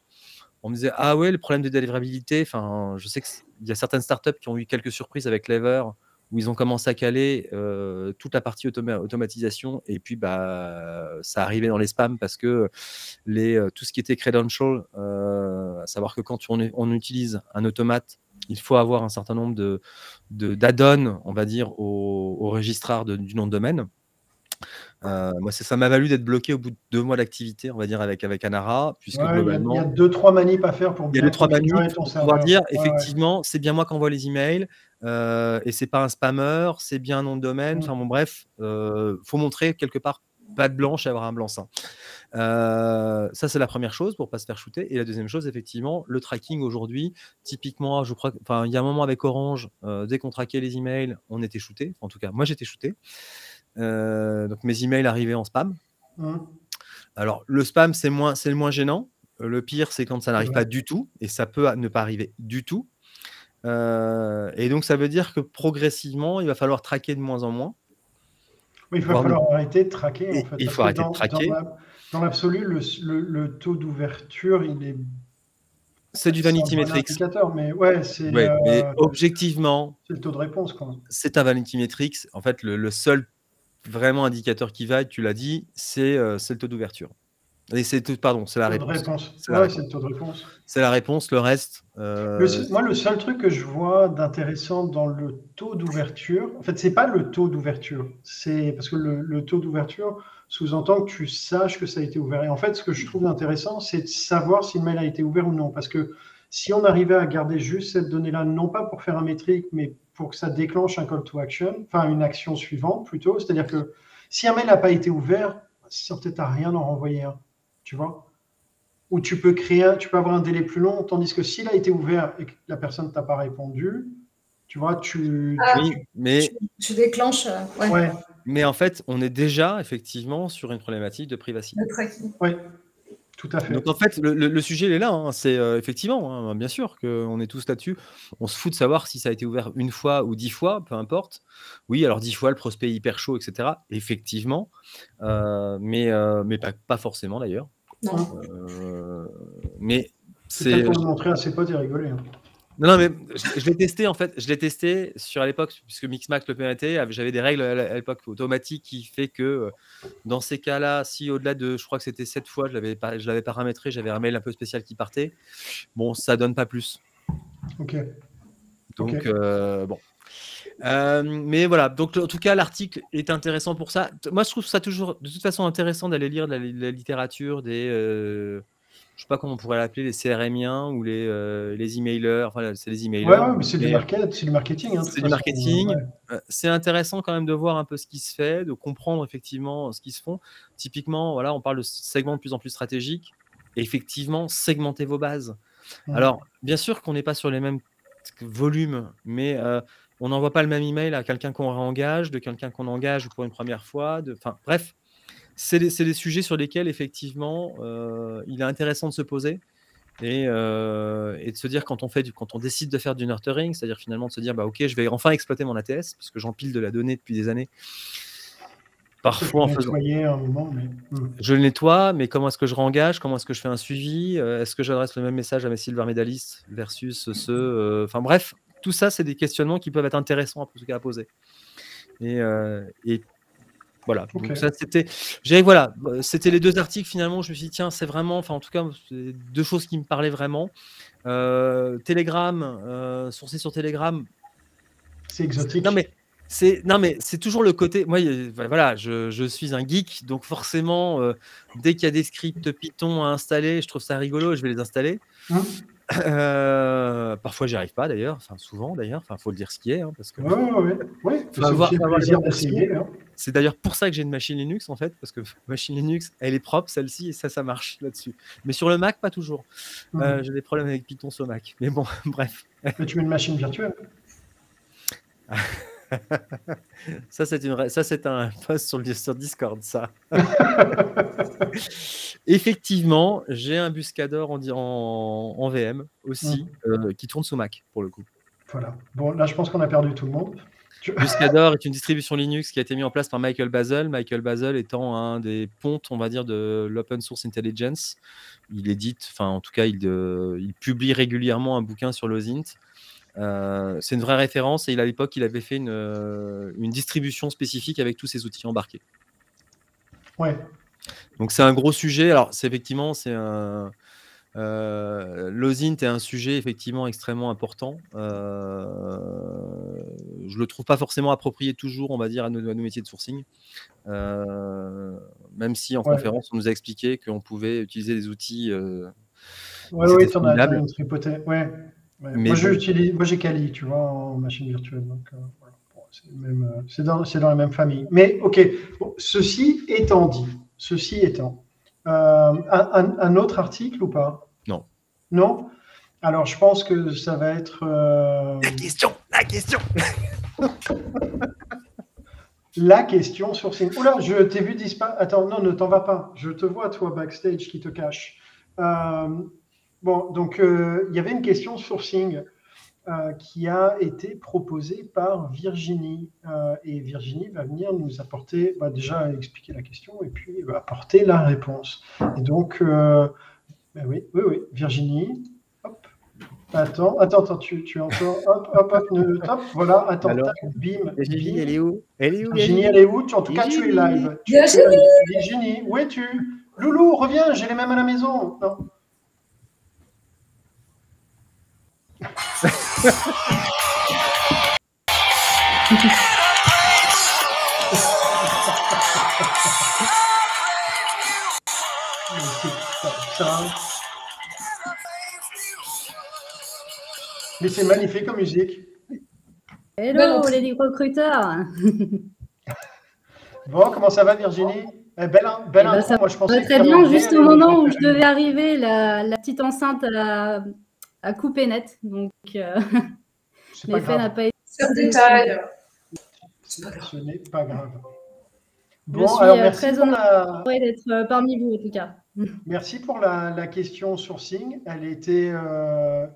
[0.68, 3.76] on me disait ah ouais le problème de délivrabilité enfin je sais qu'il y a
[3.76, 5.84] certaines startups qui ont eu quelques surprises avec Lever
[6.32, 11.44] où ils ont commencé à caler euh, toute la partie automatisation et puis bah ça
[11.44, 12.70] arrivait dans les spams parce que
[13.26, 17.64] les, euh, tout ce qui était credential, euh, à savoir que quand on, utilise un
[17.64, 18.20] automate,
[18.50, 19.82] il faut avoir un certain nombre de
[20.30, 23.88] d'add-ons, on va dire, au, au du nom de domaine.
[25.06, 27.86] Euh, moi, ça m'a valu d'être bloqué au bout de deux mois d'activité, on va
[27.86, 29.74] dire, avec, avec Anara, puisque globalement.
[29.74, 31.22] Il y, a deux, trois manips à faire pour bien.
[31.22, 34.68] Deux, trois manips pour pouvoir dire, effectivement, c'est bien moi qui envoie les emails,
[35.04, 37.78] euh, et c'est pas un spammer, c'est bien un nom de domaine.
[37.78, 37.84] Mm.
[37.84, 40.24] Enfin, bon, bref, euh, faut montrer quelque part
[40.56, 41.68] pas de blanche et avoir un blanc-seing.
[42.36, 44.92] Euh, ça, c'est la première chose pour pas se faire shooter.
[44.94, 47.14] Et la deuxième chose, effectivement, le tracking aujourd'hui,
[47.44, 49.70] typiquement, je crois, enfin, il y a un moment avec Orange,
[50.08, 51.96] dès qu'on traquait les emails, on était shooté.
[52.00, 52.96] En tout cas, moi, j'étais shooté.
[53.78, 55.76] Euh, donc mes emails arrivaient en spam.
[56.18, 56.38] Mmh.
[57.16, 59.10] Alors le spam, c'est moins, c'est le moins gênant.
[59.42, 62.02] Euh, le pire, c'est quand ça n'arrive pas du tout, et ça peut ne pas
[62.02, 62.88] arriver du tout.
[63.66, 67.52] Euh, et donc ça veut dire que progressivement, il va falloir traquer de moins en
[67.52, 67.74] moins.
[68.92, 70.30] Oui, il va falloir arrêter de traquer.
[70.30, 71.52] En fait, il faut arrêter de traquer.
[72.14, 74.96] Dans l'absolu, le, taux d'ouverture, il est.
[76.14, 77.10] C'est du vanity metrics.
[77.54, 78.32] Mais ouais, c'est.
[78.96, 79.98] objectivement.
[80.08, 80.76] C'est le taux de réponse.
[81.10, 82.28] C'est un vanity metrics.
[82.34, 83.28] En fait, le, seul
[83.90, 87.10] vraiment indicateur qui va, tu l'as dit, c'est euh, le taux d'ouverture.
[87.84, 88.88] C'est pardon, c'est la réponse.
[89.38, 90.46] C'est la, réponse.
[90.66, 91.84] C'est la réponse, le reste.
[91.98, 96.80] Euh, moi, le seul truc que je vois d'intéressant dans le taux d'ouverture, en fait,
[96.80, 101.78] c'est pas le taux d'ouverture, c'est parce que le, taux d'ouverture sous-entend que tu saches
[101.78, 102.42] que ça a été ouvert.
[102.46, 105.04] Et en fait, ce que je trouve intéressant, c'est de savoir si le mail a
[105.04, 106.16] été ouvert ou non, parce que
[106.50, 109.92] si on arrivait à garder juste cette donnée-là, non pas pour faire un métrique, mais
[110.18, 113.40] pour que ça déclenche un call to action, enfin une action suivante plutôt.
[113.40, 113.94] C'est-à-dire que
[114.30, 117.40] si un mail n'a pas été ouvert, ça peut-être à rien d'en renvoyer un,
[117.84, 118.28] tu vois.
[119.12, 121.70] Ou tu peux créer, un, tu peux avoir un délai plus long, tandis que s'il
[121.70, 124.08] a été ouvert et que la personne ne t'a pas répondu,
[124.66, 125.80] tu vois, tu, ah,
[126.16, 126.52] mais
[126.82, 127.46] tu, déclenches.
[127.46, 128.12] Euh, ouais.
[128.46, 131.80] Mais en fait, on est déjà effectivement sur une problématique de privacité.
[132.42, 132.50] Oui.
[133.38, 133.72] Tout à fait.
[133.72, 135.12] Donc en fait, le, sujet il est là.
[135.12, 135.32] Hein.
[135.32, 137.96] C'est euh, effectivement, hein, bien sûr, qu'on est tous là-dessus.
[138.40, 140.84] On se fout de savoir si ça a été ouvert une fois ou dix fois,
[140.84, 141.44] peu importe.
[141.88, 143.70] Oui, alors dix fois, le prospect est hyper chaud, etc.
[143.92, 144.72] Effectivement,
[145.22, 147.68] euh, mais, euh, mais pas, pas forcément d'ailleurs.
[149.80, 150.10] mais
[150.48, 150.84] c'est.
[150.84, 152.10] pour montrer à ses potes et rigoler.
[152.10, 152.18] Hein.
[152.80, 154.34] Non, non, mais je, l'ai testé en fait.
[154.38, 157.00] Je l'ai testé sur à l'époque, puisque Mixmax le permettait.
[157.10, 159.72] J'avais des règles à l'époque automatiques qui fait que euh,
[160.26, 163.90] dans ces cas-là, si au-delà de, je crois que c'était 7 fois, je l'avais paramétré,
[163.90, 165.34] j'avais un mail un peu spécial qui partait.
[165.96, 167.00] Bon, ça donne pas plus.
[167.80, 167.96] Ok.
[168.96, 169.98] Donc, euh, bon.
[170.86, 174.12] Euh, mais voilà, donc en tout cas, l'article est intéressant pour ça.
[174.32, 177.88] Moi, je trouve ça toujours de toute façon intéressant d'aller lire la, la, littérature des
[179.18, 182.44] je sais pas comment on pourrait l'appeler, les CRMiens ou les, euh, les emailers.
[182.46, 183.26] Enfin, c'est les emailers.
[183.26, 184.96] Ouais, mais c'est du, marketing.
[184.96, 185.96] Hein, c'est du marketing.
[186.30, 189.26] Euh, c'est intéressant quand même de voir un peu ce qui se fait, de comprendre
[189.26, 190.40] effectivement ce qui se font.
[190.78, 193.34] Typiquement, voilà, on parle de segments de plus en plus stratégiques.
[193.76, 195.58] Et effectivement, segmenter vos bases.
[196.14, 197.80] Alors, bien sûr qu'on n'est pas sur les mêmes
[198.42, 199.82] volumes, mais euh,
[200.20, 203.44] on n'envoie pas le même email à quelqu'un qu'on réengage, de quelqu'un qu'on engage pour
[203.44, 204.22] une première fois.
[204.22, 204.34] De...
[204.34, 204.94] Enfin, bref,
[205.58, 209.60] c'est des, sujets sur lesquels, effectivement, euh, il est intéressant de se poser
[210.22, 213.74] euh, et, de se dire, quand on, fait quand on décide de faire du nurturing,
[213.74, 216.40] c'est-à-dire finalement de se dire, bah, OK, je vais enfin exploiter mon ATS, parce que
[216.40, 217.70] j'empile de la donnée depuis des années.
[219.24, 219.96] Parfois en faisant.
[219.96, 220.84] Un moment, mais...
[221.10, 221.30] Hmm.
[221.42, 223.78] Je le nettoie, mais comment est-ce que je réengage Comment est-ce que je fais un
[223.78, 224.38] suivi?
[224.38, 228.04] Est-ce que j'adresse le même message à mes silver médaillistes versus ceux.
[228.04, 231.28] Enfin bref, tout ça, c'est des questionnements qui peuvent être intéressants à poser.
[232.22, 232.40] Et,
[233.06, 233.24] et
[234.08, 234.26] voilà.
[234.56, 235.06] ça, c'était,
[235.62, 237.44] voilà, euh, c'était les deux articles finalement.
[237.44, 240.04] Je me suis dit tiens, c'est vraiment, enfin en tout cas, deux choses qui me
[240.04, 240.72] parlaient vraiment.
[241.28, 244.26] Euh, Telegram, euh, sourcé sur Telegram.
[245.28, 245.84] C'est exotique.
[245.84, 246.10] Non mais
[246.48, 248.06] c'est non mais c'est toujours le côté.
[248.06, 248.20] Moi,
[248.56, 251.34] voilà, je, je suis un geek, donc forcément, euh,
[251.76, 254.70] dès qu'il y a des scripts Python à installer, je trouve ça rigolo, je vais
[254.70, 255.20] les installer.
[255.50, 255.62] Hein
[256.26, 259.20] euh, parfois, j'y arrive pas d'ailleurs, enfin souvent d'ailleurs.
[259.20, 260.42] Enfin, faut le dire ce qui est, hein, parce que.
[263.38, 266.32] C'est d'ailleurs pour ça que j'ai une machine Linux en fait, parce que machine Linux,
[266.40, 268.36] elle est propre celle-ci et ça, ça marche là-dessus.
[268.66, 269.64] Mais sur le Mac, pas toujours.
[270.16, 270.44] Euh, mmh.
[270.44, 271.76] j'ai des problèmes avec Python sur Mac.
[271.80, 272.66] Mais bon, bref.
[272.98, 273.94] Mais tu mets une machine virtuelle?
[277.30, 277.90] ça, c'est une...
[277.90, 280.10] ça, c'est un post sur, sur Discord, ça.
[282.48, 286.90] Effectivement, j'ai un Buscador en, en, VM aussi, mmh.
[286.90, 288.24] euh, qui tourne sous Mac, pour le coup.
[288.72, 288.98] Voilà.
[289.14, 290.60] Bon, là, je pense qu'on a perdu tout le monde.
[291.18, 294.10] Buscador est une distribution Linux qui a été mise en place par Michael Basel.
[294.10, 298.18] Michael Basel étant un des pontes, on va dire, de l'open source intelligence.
[298.74, 302.64] Il édite, enfin, en tout cas, il, euh, il publie régulièrement un bouquin sur l'OSINT.
[303.38, 306.90] Euh, c'est une vraie référence et il, à l'époque, il avait fait une, euh, une,
[306.90, 309.02] distribution spécifique avec tous ses outils embarqués.
[310.40, 310.58] Ouais.
[311.40, 312.32] Donc c'est un gros sujet.
[312.32, 313.92] Alors c'est effectivement c'est un
[314.58, 317.98] euh, L'OSINT est un sujet effectivement extrêmement important.
[318.16, 319.18] Euh,
[320.48, 323.44] je le trouve pas forcément approprié toujours, on va dire, à nos, métiers de sourcing.
[324.06, 328.72] même si en conférence on nous a expliqué qu'on pouvait utiliser des outils.
[329.92, 331.38] oui, oui, tu en as une tripoté.
[331.46, 331.72] Ouais
[332.20, 335.06] moi, j'utilise, moi, j'ai Kali, tu vois, en machine virtuelle.
[335.08, 335.38] Donc, euh,
[336.46, 338.08] euh, c'est, dans, dans, la même famille.
[338.12, 338.60] Mais, OK,
[339.18, 341.64] ceci étant dit, ceci étant,
[342.08, 344.47] euh, un, autre article ou pas?
[345.32, 345.70] Non.
[346.22, 347.86] Alors, je pense que ça va être.
[347.86, 349.80] La question La question
[352.76, 355.20] La question sur Oula, je t'ai vu disparaître.
[355.20, 356.32] Attends, non, ne t'en va pas.
[356.36, 358.40] Je te vois, toi, backstage, qui te cache.
[360.04, 362.44] Bon, donc euh, il y avait une question sourcing
[363.08, 366.30] euh, qui a été proposée par Virginie.
[366.48, 370.78] Euh, et Virginie va venir nous apporter, bah, déjà expliquer la question et puis va
[370.78, 372.04] apporter la réponse.
[372.38, 372.84] Et donc,
[373.98, 375.44] ben oui, oui, oui, Virginie,
[375.84, 376.06] hop.
[376.72, 379.06] Attends, attends, attends, tu, tu entends, hop, hop, hop,
[379.50, 382.04] hop, voilà, attends, Alors, bim, Virginie, elle est où?
[382.20, 383.22] Elle est où Virginie, elle est où?
[383.22, 384.38] En tout cas, tu es live.
[384.48, 386.28] Virginie, où es-tu?
[386.78, 388.60] Loulou, reviens, j'ai les mêmes à la maison.
[388.62, 388.78] Non.
[407.62, 408.80] Mais c'est magnifique comme musique.
[409.98, 411.66] Hello les recruteurs.
[413.68, 414.86] bon, comment ça va Virginie?
[415.20, 417.98] Eh, Belle, belle eh ben, moi je pensais Très bien, juste au moment où je
[417.98, 420.64] devais arriver, la, la petite enceinte a,
[421.24, 421.98] à couper net.
[422.04, 422.80] Donc, euh,
[423.88, 424.54] l'effet n'a pas été.
[424.64, 425.60] C'est détail.
[426.64, 427.92] Ce n'est pas grave.
[429.08, 432.18] Bon, je suis alors, euh, très honorée d'être euh, parmi vous, en tout cas.
[432.66, 434.82] Merci pour la, question sourcing.
[434.86, 435.52] Elle était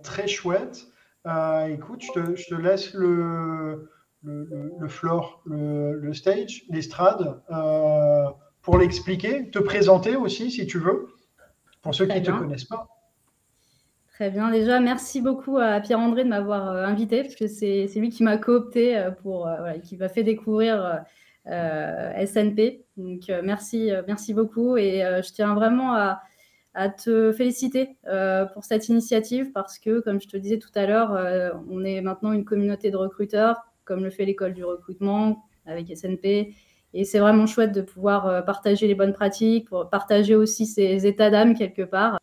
[0.02, 0.88] très chouette.
[1.26, 3.90] Écoute, je te, je te, laisse le,
[4.24, 7.42] le, le, floor, le, le stage, l'estrade,
[8.62, 11.08] pour l'expliquer, te présenter aussi si tu veux,
[11.82, 12.88] pour ceux qui ne te connaissent pas.
[14.22, 14.52] Très bien.
[14.52, 18.38] Déjà, merci beaucoup à Pierre-André de m'avoir euh, invité, parce que c'est lui qui m'a
[18.38, 21.04] coopté euh, pour, euh, qui m'a fait découvrir
[21.48, 22.86] SNP.
[22.98, 24.78] Donc, merci, merci beaucoup.
[24.78, 26.22] Et je tiens vraiment à,
[26.74, 27.98] te féliciter
[28.54, 32.32] pour cette initiative, parce que, comme je te disais tout à l'heure, on est maintenant
[32.32, 36.56] une communauté de recruteurs, comme le fait l'école du recrutement avec SNP.
[36.94, 41.56] Et c'est vraiment chouette de pouvoir partager les bonnes pratiques, partager aussi ses états d'âme
[41.56, 42.20] quelque part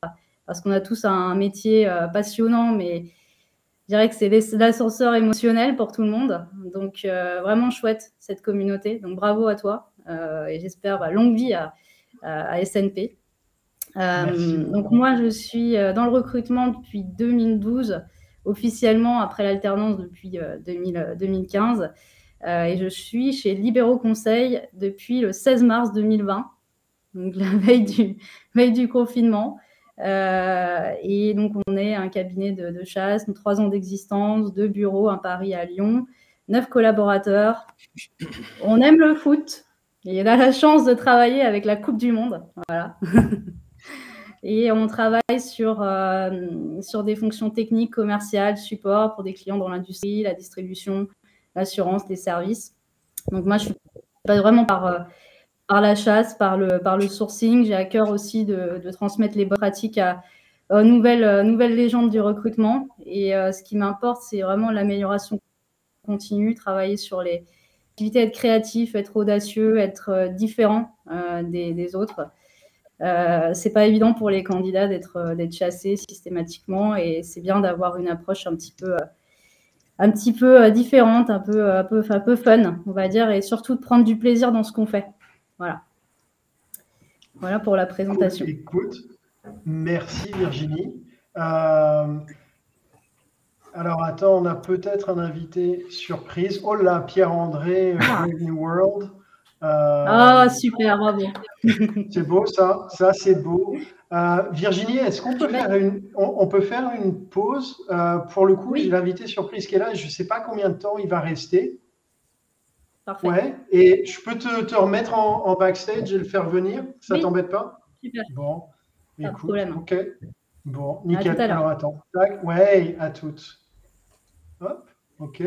[0.48, 3.04] parce qu'on a tous un métier euh, passionnant, mais
[3.82, 6.46] je dirais que c'est l'ascenseur émotionnel pour tout le monde.
[6.72, 8.98] Donc, euh, vraiment chouette cette communauté.
[8.98, 9.92] Donc, bravo à toi.
[10.08, 11.74] Euh, et j'espère bah, longue vie à,
[12.64, 13.18] SNP.
[13.98, 18.02] Donc, moi, je suis dans le recrutement depuis 2012,
[18.44, 21.90] officiellement après l'alternance depuis 2015.
[22.46, 26.46] et je suis chez Libéraux Conseil depuis le 16 mars 2020,
[27.14, 28.16] donc la veille du,
[28.54, 29.58] veille du confinement.
[30.00, 35.18] Euh, et donc, on est un cabinet de, chasse, trois ans d'existence, deux bureaux, un
[35.18, 36.06] Paris à Lyon,
[36.48, 37.66] neuf collaborateurs.
[38.62, 39.64] On aime le foot,
[40.04, 42.44] Et il a la chance de travailler avec la Coupe du Monde.
[42.68, 42.96] Voilà.
[44.42, 49.68] Et on travaille sur, euh, sur des fonctions techniques, commerciales, support pour des clients dans
[49.68, 51.08] l'industrie, la distribution,
[51.54, 52.74] l'assurance, les services.
[53.32, 53.74] Donc moi, je suis
[54.24, 54.98] pas vraiment par, euh,
[55.66, 57.64] par la chasse, par le, par le sourcing.
[57.64, 60.22] J'ai à cœur aussi de, de, transmettre les bonnes pratiques à,
[60.70, 62.88] aux nouvelles, nouvelles légendes du recrutement.
[63.04, 65.40] Et euh, ce qui m'importe, c'est vraiment l'amélioration
[66.06, 67.44] continue, travailler sur les
[67.92, 70.96] activités, être créatif, être audacieux, être différent
[71.42, 72.30] des autres.
[73.00, 77.60] Euh, c'est pas évident pour les candidats d'être euh, d'être chassés systématiquement et c'est bien
[77.60, 79.06] d'avoir une approche un petit peu euh,
[80.00, 83.30] un petit peu euh, différente, un peu un peu un peu fun, on va dire,
[83.30, 85.06] et surtout de prendre du plaisir dans ce qu'on fait.
[85.58, 85.82] Voilà.
[87.36, 88.44] Voilà pour la présentation.
[88.46, 88.96] Écoute,
[89.64, 91.00] merci Virginie.
[91.36, 92.18] Euh...
[93.74, 96.60] Alors attends, on a peut-être un invité surprise.
[96.64, 98.26] Oh là, Pierre-André, ah.
[98.40, 99.10] New World.
[99.62, 101.22] Euh, ah, super, bravo.
[102.10, 103.76] c'est beau ça, ça c'est beau.
[104.12, 107.84] Euh, Virginie, est-ce qu'on peut faire une, on, peut faire une pause?
[107.90, 109.94] Euh, Pour le coup, j'ai l'invité surprise qui est là.
[109.94, 111.80] Je ne sais pas combien de temps il va rester.
[113.04, 113.28] Parfait.
[113.28, 113.56] Ouais.
[113.70, 116.84] Et je peux te, te remettre en, backstage et le faire venir?
[117.00, 117.80] Ça ne t'embête pas?
[118.02, 118.22] Super.
[118.34, 118.62] Bon.
[119.20, 119.76] Pas écoute, problème.
[119.76, 119.94] Ok.
[120.64, 121.40] Bon, nickel.
[121.40, 122.00] Alors attends.
[122.44, 123.58] Ouais, à toutes.
[124.60, 124.88] Hop.
[125.18, 125.42] Ok.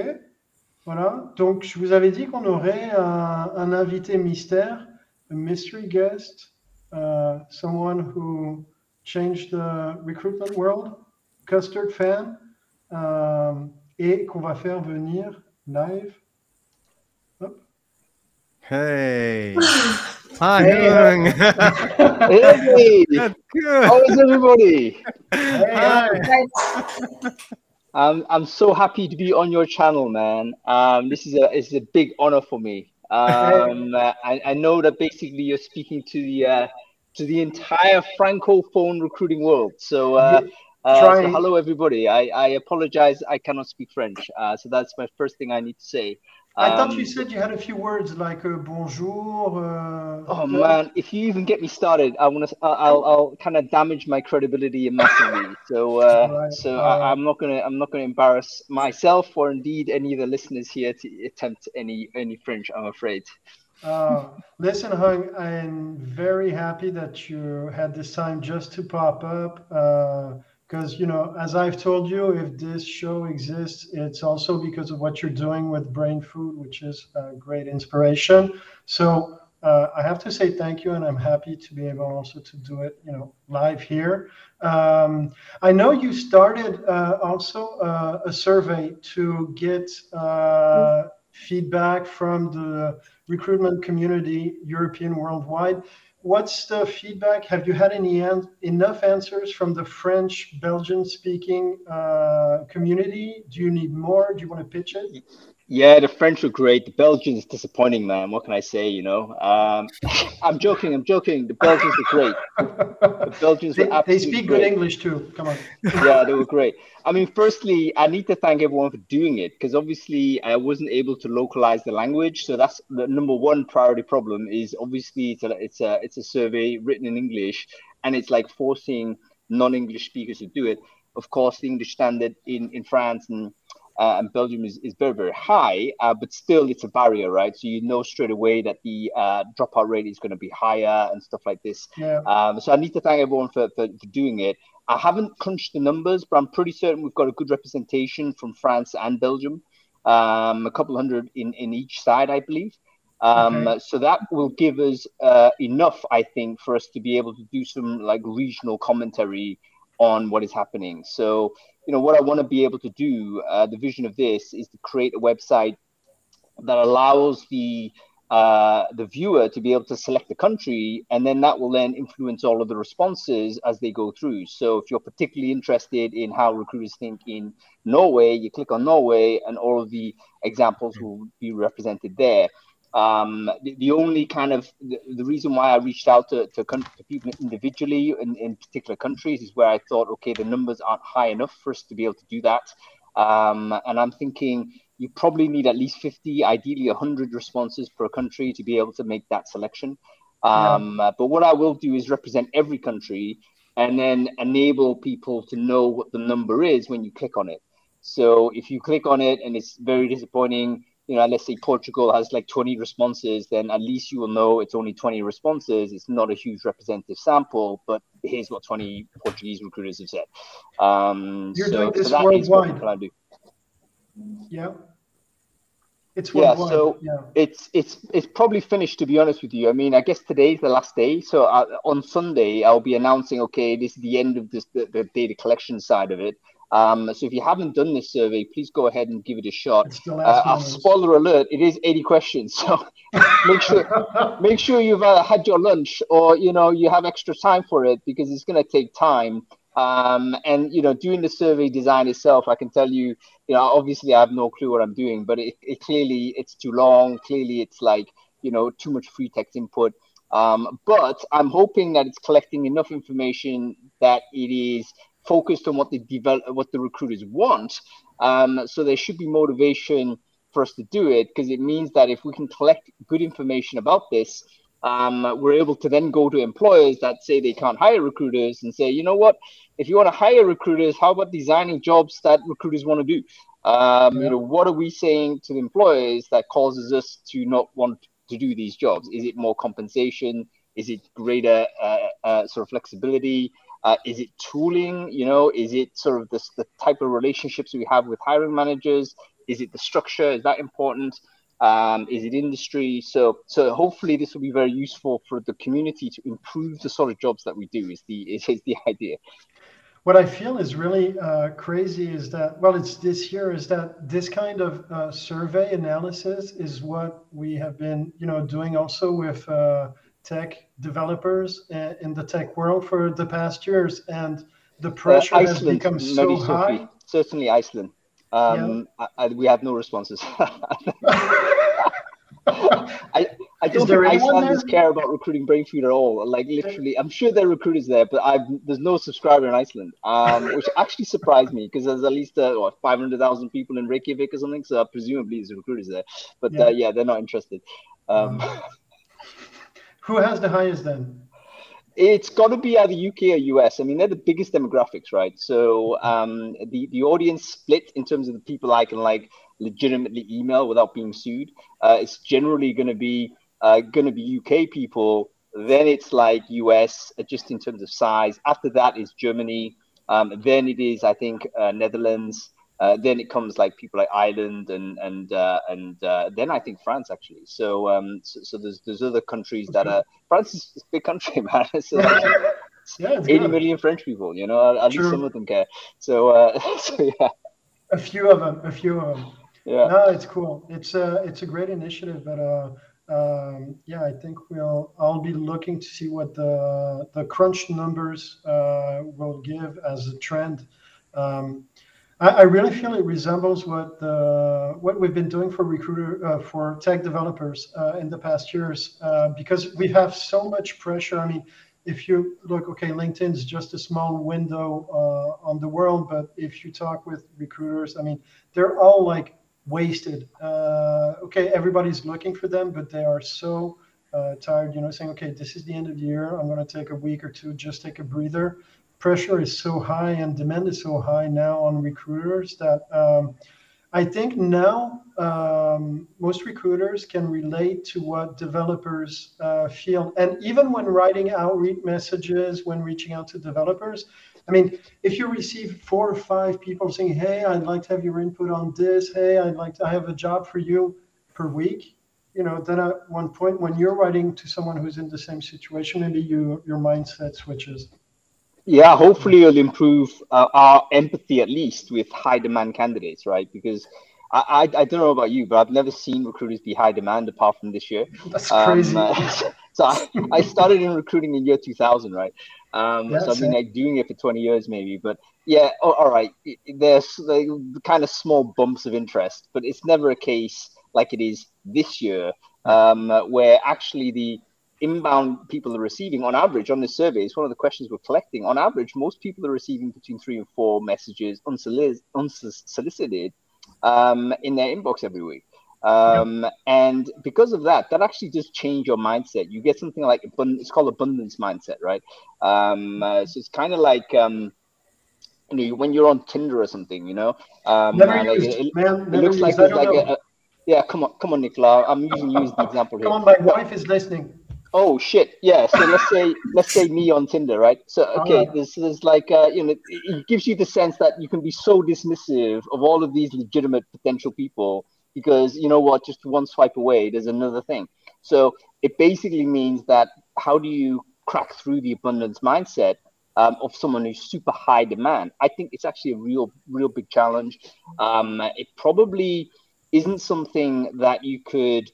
[0.85, 4.87] Voilà, donc je vous avais dit qu'on aurait un, un, invité mystère,
[5.29, 6.53] a mystery guest,
[6.91, 8.65] uh, someone who
[9.03, 10.95] changed the recruitment world,
[11.45, 12.35] custard fan,
[12.89, 16.15] um, et qu'on va faire venir live.
[17.41, 17.61] Hop.
[18.61, 19.55] Hey!
[20.39, 21.31] Hi, hey!
[22.27, 23.05] hey!
[23.85, 25.03] How is everybody?
[25.31, 26.45] Hey, hi.
[27.93, 30.53] I'm I'm so happy to be on your channel, man.
[30.65, 32.93] Um, this is a is a big honor for me.
[33.09, 36.67] Um, uh, I, I know that basically you're speaking to the uh,
[37.15, 39.73] to the entire francophone recruiting world.
[39.77, 40.41] So, uh,
[40.85, 42.07] uh so hello everybody.
[42.07, 43.21] I, I apologize.
[43.29, 44.29] I cannot speak French.
[44.37, 46.17] Uh, so that's my first thing I need to say.
[46.57, 49.63] I um, thought you said you had a few words like uh, bonjour.
[49.63, 52.55] Uh, oh man, if you even get me started, I want to.
[52.61, 55.55] I'll, I'll kind of damage my credibility massively.
[55.67, 56.51] So, uh, right.
[56.51, 57.61] so uh, I, am not gonna.
[57.61, 62.09] I'm not gonna embarrass myself or indeed any of the listeners here to attempt any
[62.13, 62.69] any French.
[62.75, 63.23] I'm afraid.
[63.83, 64.25] Uh,
[64.59, 69.65] listen, Hung, I'm very happy that you had this time just to pop up.
[70.71, 75.01] Because you know as i've told you if this show exists it's also because of
[75.01, 78.61] what you're doing with brain food which is a great inspiration.
[78.85, 82.39] So uh, i have to say thank you and i'm happy to be able also
[82.39, 84.29] to do it you know live here.
[84.61, 92.51] Um, i know you started uh, also uh, a survey to get uh, feedback from
[92.51, 95.81] the recruitment community european worldwide
[96.21, 97.45] what's the feedback?
[97.45, 103.43] Have you had any an enough answers from the French, Belgian speaking uh, community?
[103.49, 104.33] Do you need more?
[104.35, 105.23] Do you want to pitch it?
[105.73, 106.83] Yeah, the French were great.
[106.83, 108.29] The Belgians is disappointing, man.
[108.29, 108.89] What can I say?
[108.89, 109.87] You know, um,
[110.43, 110.93] I'm joking.
[110.93, 111.47] I'm joking.
[111.47, 112.35] The Belgians were great.
[112.57, 114.57] The Belgians they, were They speak great.
[114.57, 115.31] good English too.
[115.33, 115.55] Come on.
[115.83, 116.75] yeah, they were great.
[117.05, 120.89] I mean, firstly, I need to thank everyone for doing it because obviously I wasn't
[120.89, 122.43] able to localize the language.
[122.43, 124.49] So that's the number one priority problem.
[124.51, 127.65] Is obviously it's a it's a, it's a survey written in English,
[128.03, 129.15] and it's like forcing
[129.47, 130.79] non-English speakers to do it.
[131.15, 133.53] Of course, the English standard in in France and
[134.01, 137.55] uh, and Belgium is, is very, very high, uh, but still it's a barrier, right?
[137.55, 141.11] So you know straight away that the uh, dropout rate is going to be higher
[141.11, 141.87] and stuff like this.
[141.97, 142.21] Yeah.
[142.25, 144.57] Um, so I need to thank everyone for, for, for, doing it.
[144.87, 148.55] I haven't crunched the numbers, but I'm pretty certain we've got a good representation from
[148.55, 149.61] France and Belgium,
[150.05, 152.75] um, a couple hundred in, in each side, I believe.
[153.21, 153.79] Um, okay.
[153.85, 157.43] So that will give us uh, enough, I think, for us to be able to
[157.51, 159.59] do some like regional commentary
[159.99, 161.03] on what is happening.
[161.05, 161.53] So
[161.87, 163.41] you know what I want to be able to do.
[163.49, 165.77] Uh, the vision of this is to create a website
[166.63, 167.91] that allows the
[168.31, 171.93] uh, the viewer to be able to select the country, and then that will then
[171.93, 174.45] influence all of the responses as they go through.
[174.45, 179.41] So, if you're particularly interested in how recruiters think in Norway, you click on Norway,
[179.45, 182.47] and all of the examples will be represented there.
[182.93, 186.63] Um, the, the, only kind of the, the, reason why I reached out to, to,
[186.65, 191.01] to people individually in, in, particular countries is where I thought, okay, the numbers aren't
[191.01, 192.63] high enough for us to be able to do that.
[193.15, 198.51] Um, and I'm thinking you probably need at least 50, ideally 100 responses per country
[198.53, 199.97] to be able to make that selection.
[200.43, 201.11] Um, yeah.
[201.17, 203.39] But what I will do is represent every country
[203.77, 207.61] and then enable people to know what the number is when you click on it.
[208.01, 212.13] So if you click on it and it's very disappointing, you know, let's say Portugal
[212.13, 215.91] has like 20 responses, then at least you will know it's only 20 responses.
[215.91, 220.25] It's not a huge representative sample, but here's what 20 Portuguese recruiters have said.
[220.79, 223.01] Um, You're so, doing this so worldwide.
[224.49, 224.71] Yeah.
[226.13, 227.19] It's yeah, so yeah.
[227.35, 229.69] it's it's it's probably finished to be honest with you.
[229.69, 231.21] I mean, I guess today's the last day.
[231.21, 234.87] So uh, on Sunday, I'll be announcing, okay, this is the end of this the,
[234.91, 236.35] the data collection side of it.
[236.71, 239.51] Um, so if you haven't done this survey, please go ahead and give it a
[239.51, 239.87] shot.
[240.09, 242.85] Uh, spoiler alert: it is 80 questions, so
[243.45, 247.35] make sure make sure you've uh, had your lunch or you know you have extra
[247.35, 249.45] time for it because it's going to take time.
[249.75, 253.15] Um, and you know, doing the survey design itself, I can tell you,
[253.47, 256.55] you know, obviously I have no clue what I'm doing, but it, it clearly it's
[256.55, 257.19] too long.
[257.25, 258.07] Clearly, it's like
[258.41, 259.93] you know too much free text input.
[260.31, 264.91] Um, but I'm hoping that it's collecting enough information that it is
[265.27, 267.79] focused on what the develop what the recruiters want.
[268.19, 270.17] Um, so there should be motivation
[270.53, 273.79] for us to do it because it means that if we can collect good information
[273.79, 274.43] about this,
[274.83, 278.73] um, we're able to then go to employers that say they can't hire recruiters and
[278.73, 279.37] say, you know what,
[279.77, 283.23] if you want to hire recruiters, how about designing jobs that recruiters want to do?
[283.63, 284.23] Um, yeah.
[284.23, 287.99] You know, what are we saying to the employers that causes us to not want
[288.29, 289.07] to do these jobs?
[289.13, 290.47] Is it more compensation?
[290.75, 293.51] Is it greater uh, uh, sort of flexibility?
[293.83, 295.11] Uh, is it tooling?
[295.11, 298.53] You know, is it sort of this, the type of relationships we have with hiring
[298.53, 299.15] managers?
[299.47, 300.31] Is it the structure?
[300.31, 301.19] Is that important?
[301.61, 303.01] Um, is it industry?
[303.01, 307.11] So, so hopefully this will be very useful for the community to improve the sort
[307.11, 307.89] of jobs that we do.
[307.89, 309.17] Is the is, is the idea.
[310.03, 314.09] What I feel is really uh, crazy is that well, it's this year is that
[314.09, 319.11] this kind of uh, survey analysis is what we have been you know doing also
[319.11, 319.89] with uh,
[320.23, 324.45] tech developers in the tech world for the past years, and
[324.79, 326.87] the uh, pressure has become so high.
[327.05, 327.89] Certainly, Iceland.
[328.31, 329.07] Um, yeah.
[329.17, 330.23] I, I, we have no responses.
[333.13, 333.27] I,
[333.61, 336.27] I don't think Icelanders care about recruiting Brainfood at all.
[336.27, 339.93] Like literally, I'm sure there are recruiters there, but I've, there's no subscriber in Iceland,
[340.03, 344.33] um, which actually surprised me because there's at least uh, what 500,000 people in Reykjavik
[344.33, 344.63] or something.
[344.63, 346.03] So presumably there's recruiters there,
[346.39, 347.61] but yeah, uh, yeah they're not interested.
[348.09, 348.41] Um,
[350.11, 351.21] Who has the highest then?
[351.95, 353.79] It's got to be either UK or US.
[353.79, 355.31] I mean, they're the biggest demographics, right?
[355.39, 359.29] So um, the the audience split in terms of the people I can like
[359.61, 361.49] legitimately email without being sued.
[361.79, 365.31] Uh, it's generally going to be uh, going to be UK people.
[365.53, 368.37] Then it's like US, uh, just in terms of size.
[368.45, 369.77] After that is Germany.
[370.09, 372.49] Um, then it is, I think, uh, Netherlands.
[372.81, 376.59] Uh, then it comes like people like Ireland and and uh, and uh, then I
[376.59, 377.45] think France actually.
[377.45, 381.41] So um, so, so, there's there's other countries that are France is a big country,
[381.53, 381.67] man.
[381.79, 382.01] so,
[382.97, 383.51] yeah, 80 good.
[383.51, 384.35] million French people.
[384.35, 385.67] You know, at, least some of them care.
[385.99, 387.27] So uh, so yeah.
[387.91, 388.61] A few of them.
[388.63, 389.31] A few of them.
[389.63, 389.85] Yeah.
[389.85, 390.65] No, it's cool.
[390.67, 392.71] It's a it's a great initiative, but uh,
[393.09, 398.41] um, yeah, I think we'll I'll be looking to see what the the crunch numbers
[398.43, 400.65] uh, will give as a trend.
[401.13, 401.65] Um,
[402.21, 406.39] I, I, really feel it resembles what the what we've been doing for recruiter uh,
[406.39, 411.19] for tech developers uh, in the past years uh, because we have so much pressure.
[411.19, 411.43] I mean,
[411.85, 416.31] if you look, okay, LinkedIn is just a small window uh, on the world, but
[416.37, 418.21] if you talk with recruiters, I mean,
[418.53, 419.33] they're all like
[419.65, 420.29] wasted.
[420.39, 423.79] Uh, okay, everybody's looking for them, but they are so
[424.13, 426.37] uh, tired, you know, saying, okay, this is the end of the year.
[426.37, 428.59] I'm going to take a week or two, just take a breather.
[429.01, 433.35] Pressure is so high and demand is so high now on recruiters that um,
[433.93, 440.13] I think now um, most recruiters can relate to what developers uh, feel.
[440.17, 444.05] And even when writing outreach messages, when reaching out to developers,
[444.47, 448.05] I mean, if you receive four or five people saying, "Hey, I'd like to have
[448.05, 449.11] your input on this.
[449.11, 450.95] Hey, I'd like to I have a job for you
[451.33, 451.97] per week,"
[452.35, 455.41] you know, then at one point when you're writing to someone who's in the same
[455.41, 457.89] situation, maybe you your mindset switches.
[458.65, 463.51] Yeah, hopefully it'll improve uh, our empathy at least with high demand candidates, right?
[463.51, 463.87] Because
[464.31, 467.27] I, I, I, don't know about you, but I've never seen recruiters be high demand
[467.27, 468.05] apart from this year.
[468.27, 468.95] That's crazy.
[468.95, 469.29] Um, uh,
[469.73, 472.33] so I, I started in recruiting in year 2000, right?
[472.73, 475.91] Um, yeah, so I've been like doing it for 20 years maybe, but yeah, oh,
[475.93, 476.31] all right.
[476.65, 477.47] There's like
[477.83, 482.01] kind of small bumps of interest, but it's never a case like it is this
[482.01, 482.31] year,
[482.65, 484.39] um, where actually the
[484.81, 487.97] inbound people are receiving on average on this survey is one of the questions we're
[487.99, 488.45] collecting.
[488.45, 493.33] On average, most people are receiving between three and four messages unsolicited
[493.83, 495.43] um, in their inbox every week.
[495.83, 496.53] Um, yep.
[496.67, 499.49] And because of that, that actually does change your mindset.
[499.49, 502.03] You get something like it's called abundance mindset, right?
[502.41, 504.51] Um, uh, so it's kind of like um,
[505.51, 507.35] you know when you're on Tinder or something, you know.
[507.65, 510.17] Um, never used, it, man, it looks like, like a,
[510.67, 511.83] yeah, come on, come on, Nicola.
[511.87, 513.05] I'm using you as the example here.
[513.05, 514.40] Come on, my wife is listening.
[514.73, 515.35] Oh shit!
[515.41, 515.67] Yeah.
[515.67, 517.79] So let's say let's say me on Tinder, right?
[517.87, 518.53] So okay, Alright.
[518.53, 521.41] there's there's like uh, you know, it, it gives you the sense that you can
[521.41, 526.19] be so dismissive of all of these legitimate potential people because you know what, just
[526.23, 527.87] one swipe away, there's another thing.
[528.21, 532.95] So it basically means that how do you crack through the abundance mindset
[533.35, 535.31] um, of someone who's super high demand?
[535.41, 537.59] I think it's actually a real, real big challenge.
[537.99, 539.49] Um, it probably
[539.91, 541.91] isn't something that you could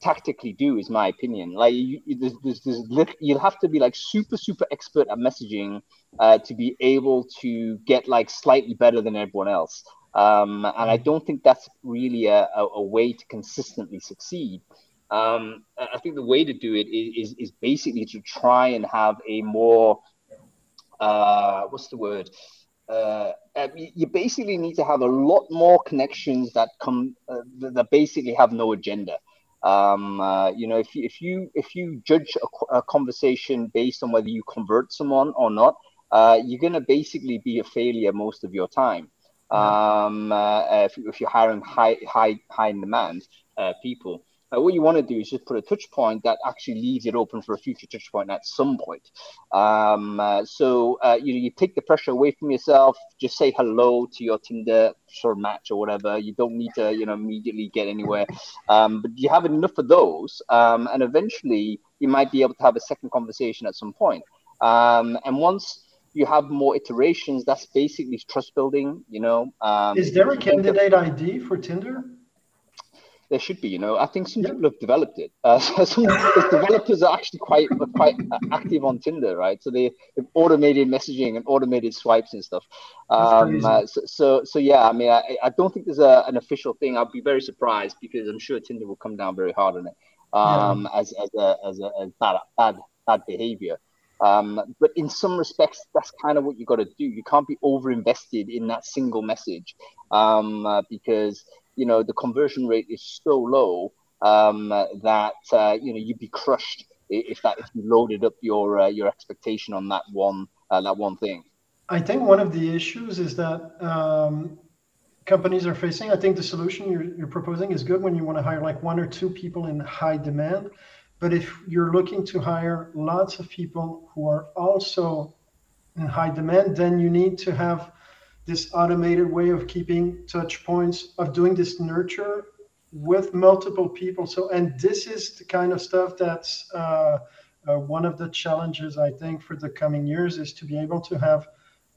[0.00, 1.52] tactically do is my opinion.
[1.52, 5.18] Like you, there's, there's, there's lit- you'll have to be like super super expert at
[5.18, 5.80] messaging
[6.18, 9.82] uh, to be able to get like slightly better than everyone else.
[10.14, 14.62] Um, and i don't think that's really a, a, a way to consistently succeed.
[15.10, 18.86] Um, i think the way to do it is, is, is basically to try and
[18.86, 20.00] have a more
[21.00, 22.28] uh, what's the word?
[22.88, 27.74] Uh, uh, you basically need to have a lot more connections that come uh, that
[27.74, 29.18] that basically have no agenda
[29.62, 34.02] um, uh, you know if you if you if you judge a, a conversation based
[34.02, 35.74] on whether you convert someone or not
[36.12, 39.10] uh, you're going to basically be a failure most of your time.
[39.50, 43.22] Um, uh, if, you- if you're hiring high high high in demand
[43.56, 46.74] uh, people what you want to do is just put a touch point that actually
[46.74, 49.10] leaves it open for a future touch point at some point
[49.52, 52.96] um, uh, so uh, you you take the pressure away from yourself.
[53.18, 56.18] Just say hello to your Tinder sort of match or whatever.
[56.18, 58.26] You don't need to you know immediately get anywhere.
[58.68, 62.62] Um, but you have enough of those, um, and eventually you might be able to
[62.62, 64.22] have a second conversation at some point.
[64.60, 69.04] Um, and once you have more iterations, that's basically trust building.
[69.08, 72.04] You know, um, Is there a candidate ID for Tinder?
[73.30, 73.96] There should be, you know.
[73.98, 74.50] I think some Yeah.
[74.50, 75.32] people have developed it.
[75.44, 76.04] Uh, so some
[76.50, 78.16] developers are actually quite quite
[78.52, 79.62] active on Tinder, right?
[79.62, 82.64] So they, they've automated messaging and automated swipes and stuff.
[83.10, 86.36] Um, uh, so, so so yeah, I mean, I, I don't think there's a, an
[86.36, 86.96] official thing.
[86.96, 89.94] I'd be very surprised because I'm sure Tinder will come down very hard on it
[90.32, 92.76] um, as as a as a as bad bad
[93.06, 93.78] bad behavior.
[94.20, 97.04] Um, but in some respects, that's kind of what you got to do.
[97.04, 99.76] You can't be over invested in that single message
[100.10, 101.44] um, uh, because
[101.78, 106.28] you know the conversion rate is so low um, that uh, you know you'd be
[106.28, 110.80] crushed if that if you loaded up your uh, your expectation on that one uh,
[110.80, 111.44] that one thing.
[111.88, 114.58] I think one of the issues is that um,
[115.24, 116.10] companies are facing.
[116.10, 118.82] I think the solution you're, you're proposing is good when you want to hire like
[118.82, 120.70] one or two people in high demand.
[121.20, 125.34] But if you're looking to hire lots of people who are also
[125.96, 127.92] in high demand, then you need to have
[128.48, 132.46] this automated way of keeping touch points, of doing this nurture
[132.92, 134.26] with multiple people.
[134.26, 137.18] So, and this is the kind of stuff that's uh,
[137.68, 141.00] uh, one of the challenges I think for the coming years is to be able
[141.02, 141.48] to have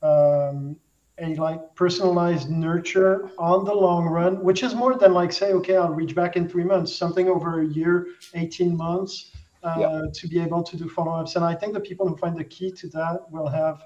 [0.03, 0.75] um,
[1.19, 5.77] a like personalized nurture on the long run, which is more than like say, okay,
[5.77, 9.31] I'll reach back in three months, something over a year, 18 months
[9.63, 10.01] uh, Yeah.
[10.13, 11.37] to be able to do follow-ups.
[11.37, 13.83] And I think the people who find the key to that will have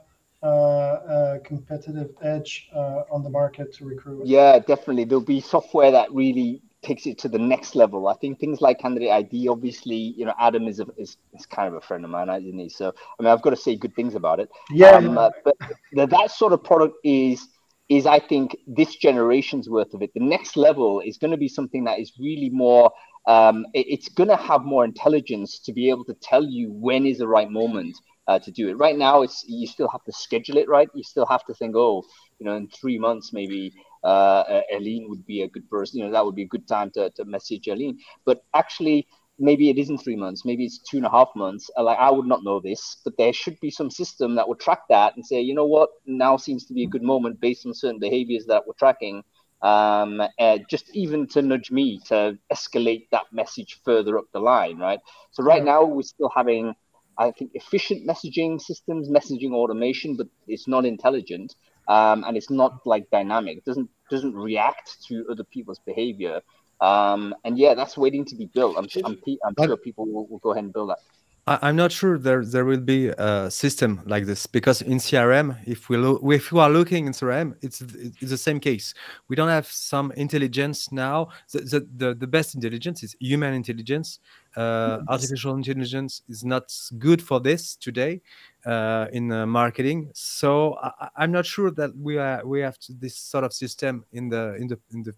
[1.44, 4.26] competitive edge uh, on the market to recruit.
[4.28, 5.06] Yeah, definitely.
[5.06, 8.08] There'll be software that really takes it to the next level.
[8.08, 11.68] I think things like candidate ID, obviously, you know, Adam is a, is, is kind
[11.68, 12.70] of a friend of mine, isn't he?
[12.70, 14.50] So I mean, I've got to say good things about it.
[14.72, 15.56] Yeah, Um, uh, but
[15.94, 17.48] that sort of product is
[17.88, 20.12] is I think this generation's worth of it.
[20.16, 22.92] The next level is going to be something that is really more.
[23.28, 27.06] Um, it- it's going to have more intelligence to be able to tell you when
[27.06, 27.96] is the right moment
[28.28, 28.76] uh, to do it.
[28.78, 30.90] Right now, it's you still have to schedule it, right?
[30.94, 32.04] You still have to think, oh,
[32.40, 33.74] you know, in three months maybe
[34.04, 36.00] uh, uh, Eileen would be a good person.
[36.00, 38.00] You know, that would be a good time to, to message Eileen.
[38.26, 39.08] But actually,
[39.38, 40.46] maybe it isn't three months.
[40.46, 41.70] Maybe it's two and a half months.
[41.78, 44.60] Uh, Like I would not know this, but there should be some system that would
[44.60, 47.66] track that and say, you know what, now seems to be a good moment based
[47.66, 49.24] on certain behaviors that we're tracking.
[49.62, 54.78] Um, uh, just even to nudge me to escalate that message further up the line,
[54.78, 55.00] right?
[55.32, 56.76] So right now we're still having,
[57.18, 61.56] I think, efficient messaging systems, messaging automation, but it's not intelligent
[61.88, 63.58] um, and it's not like dynamic.
[63.58, 66.42] It doesn't doesn't react to other people's behavior.
[66.82, 68.78] Um, and yeah, that's waiting to be built.
[68.78, 71.00] I'm, I'm, I'm sure people will, will go ahead and build that.
[71.48, 75.58] I, I'm not sure there there will be a system like this because in CRM,
[75.66, 78.94] if we look, if we are looking in CRM, it's it's the same case.
[79.30, 81.30] We don't have some intelligence now.
[81.52, 84.20] The the, the, the best intelligence is human intelligence.
[84.56, 88.22] Uh, artificial intelligence is not good for this today
[88.66, 90.10] uh, in uh, marketing.
[90.14, 94.06] So I, I'm not sure that we are we have to, this sort of system
[94.14, 95.14] in the in the in the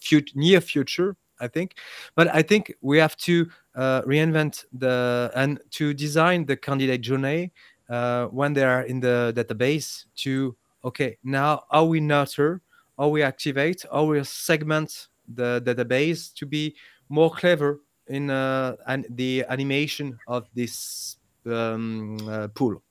[0.00, 1.16] fut- near future.
[1.42, 1.76] I think,
[2.16, 7.52] but I think we have to uh, reinvent the and to design the candidate journey
[7.88, 10.54] uh, when they are in the database to
[10.84, 12.60] okay now how we nurture
[12.98, 16.74] how we activate how we segment the database to be
[17.08, 17.80] more clever
[18.10, 22.82] in uh, and the animation of this um, uh, pool.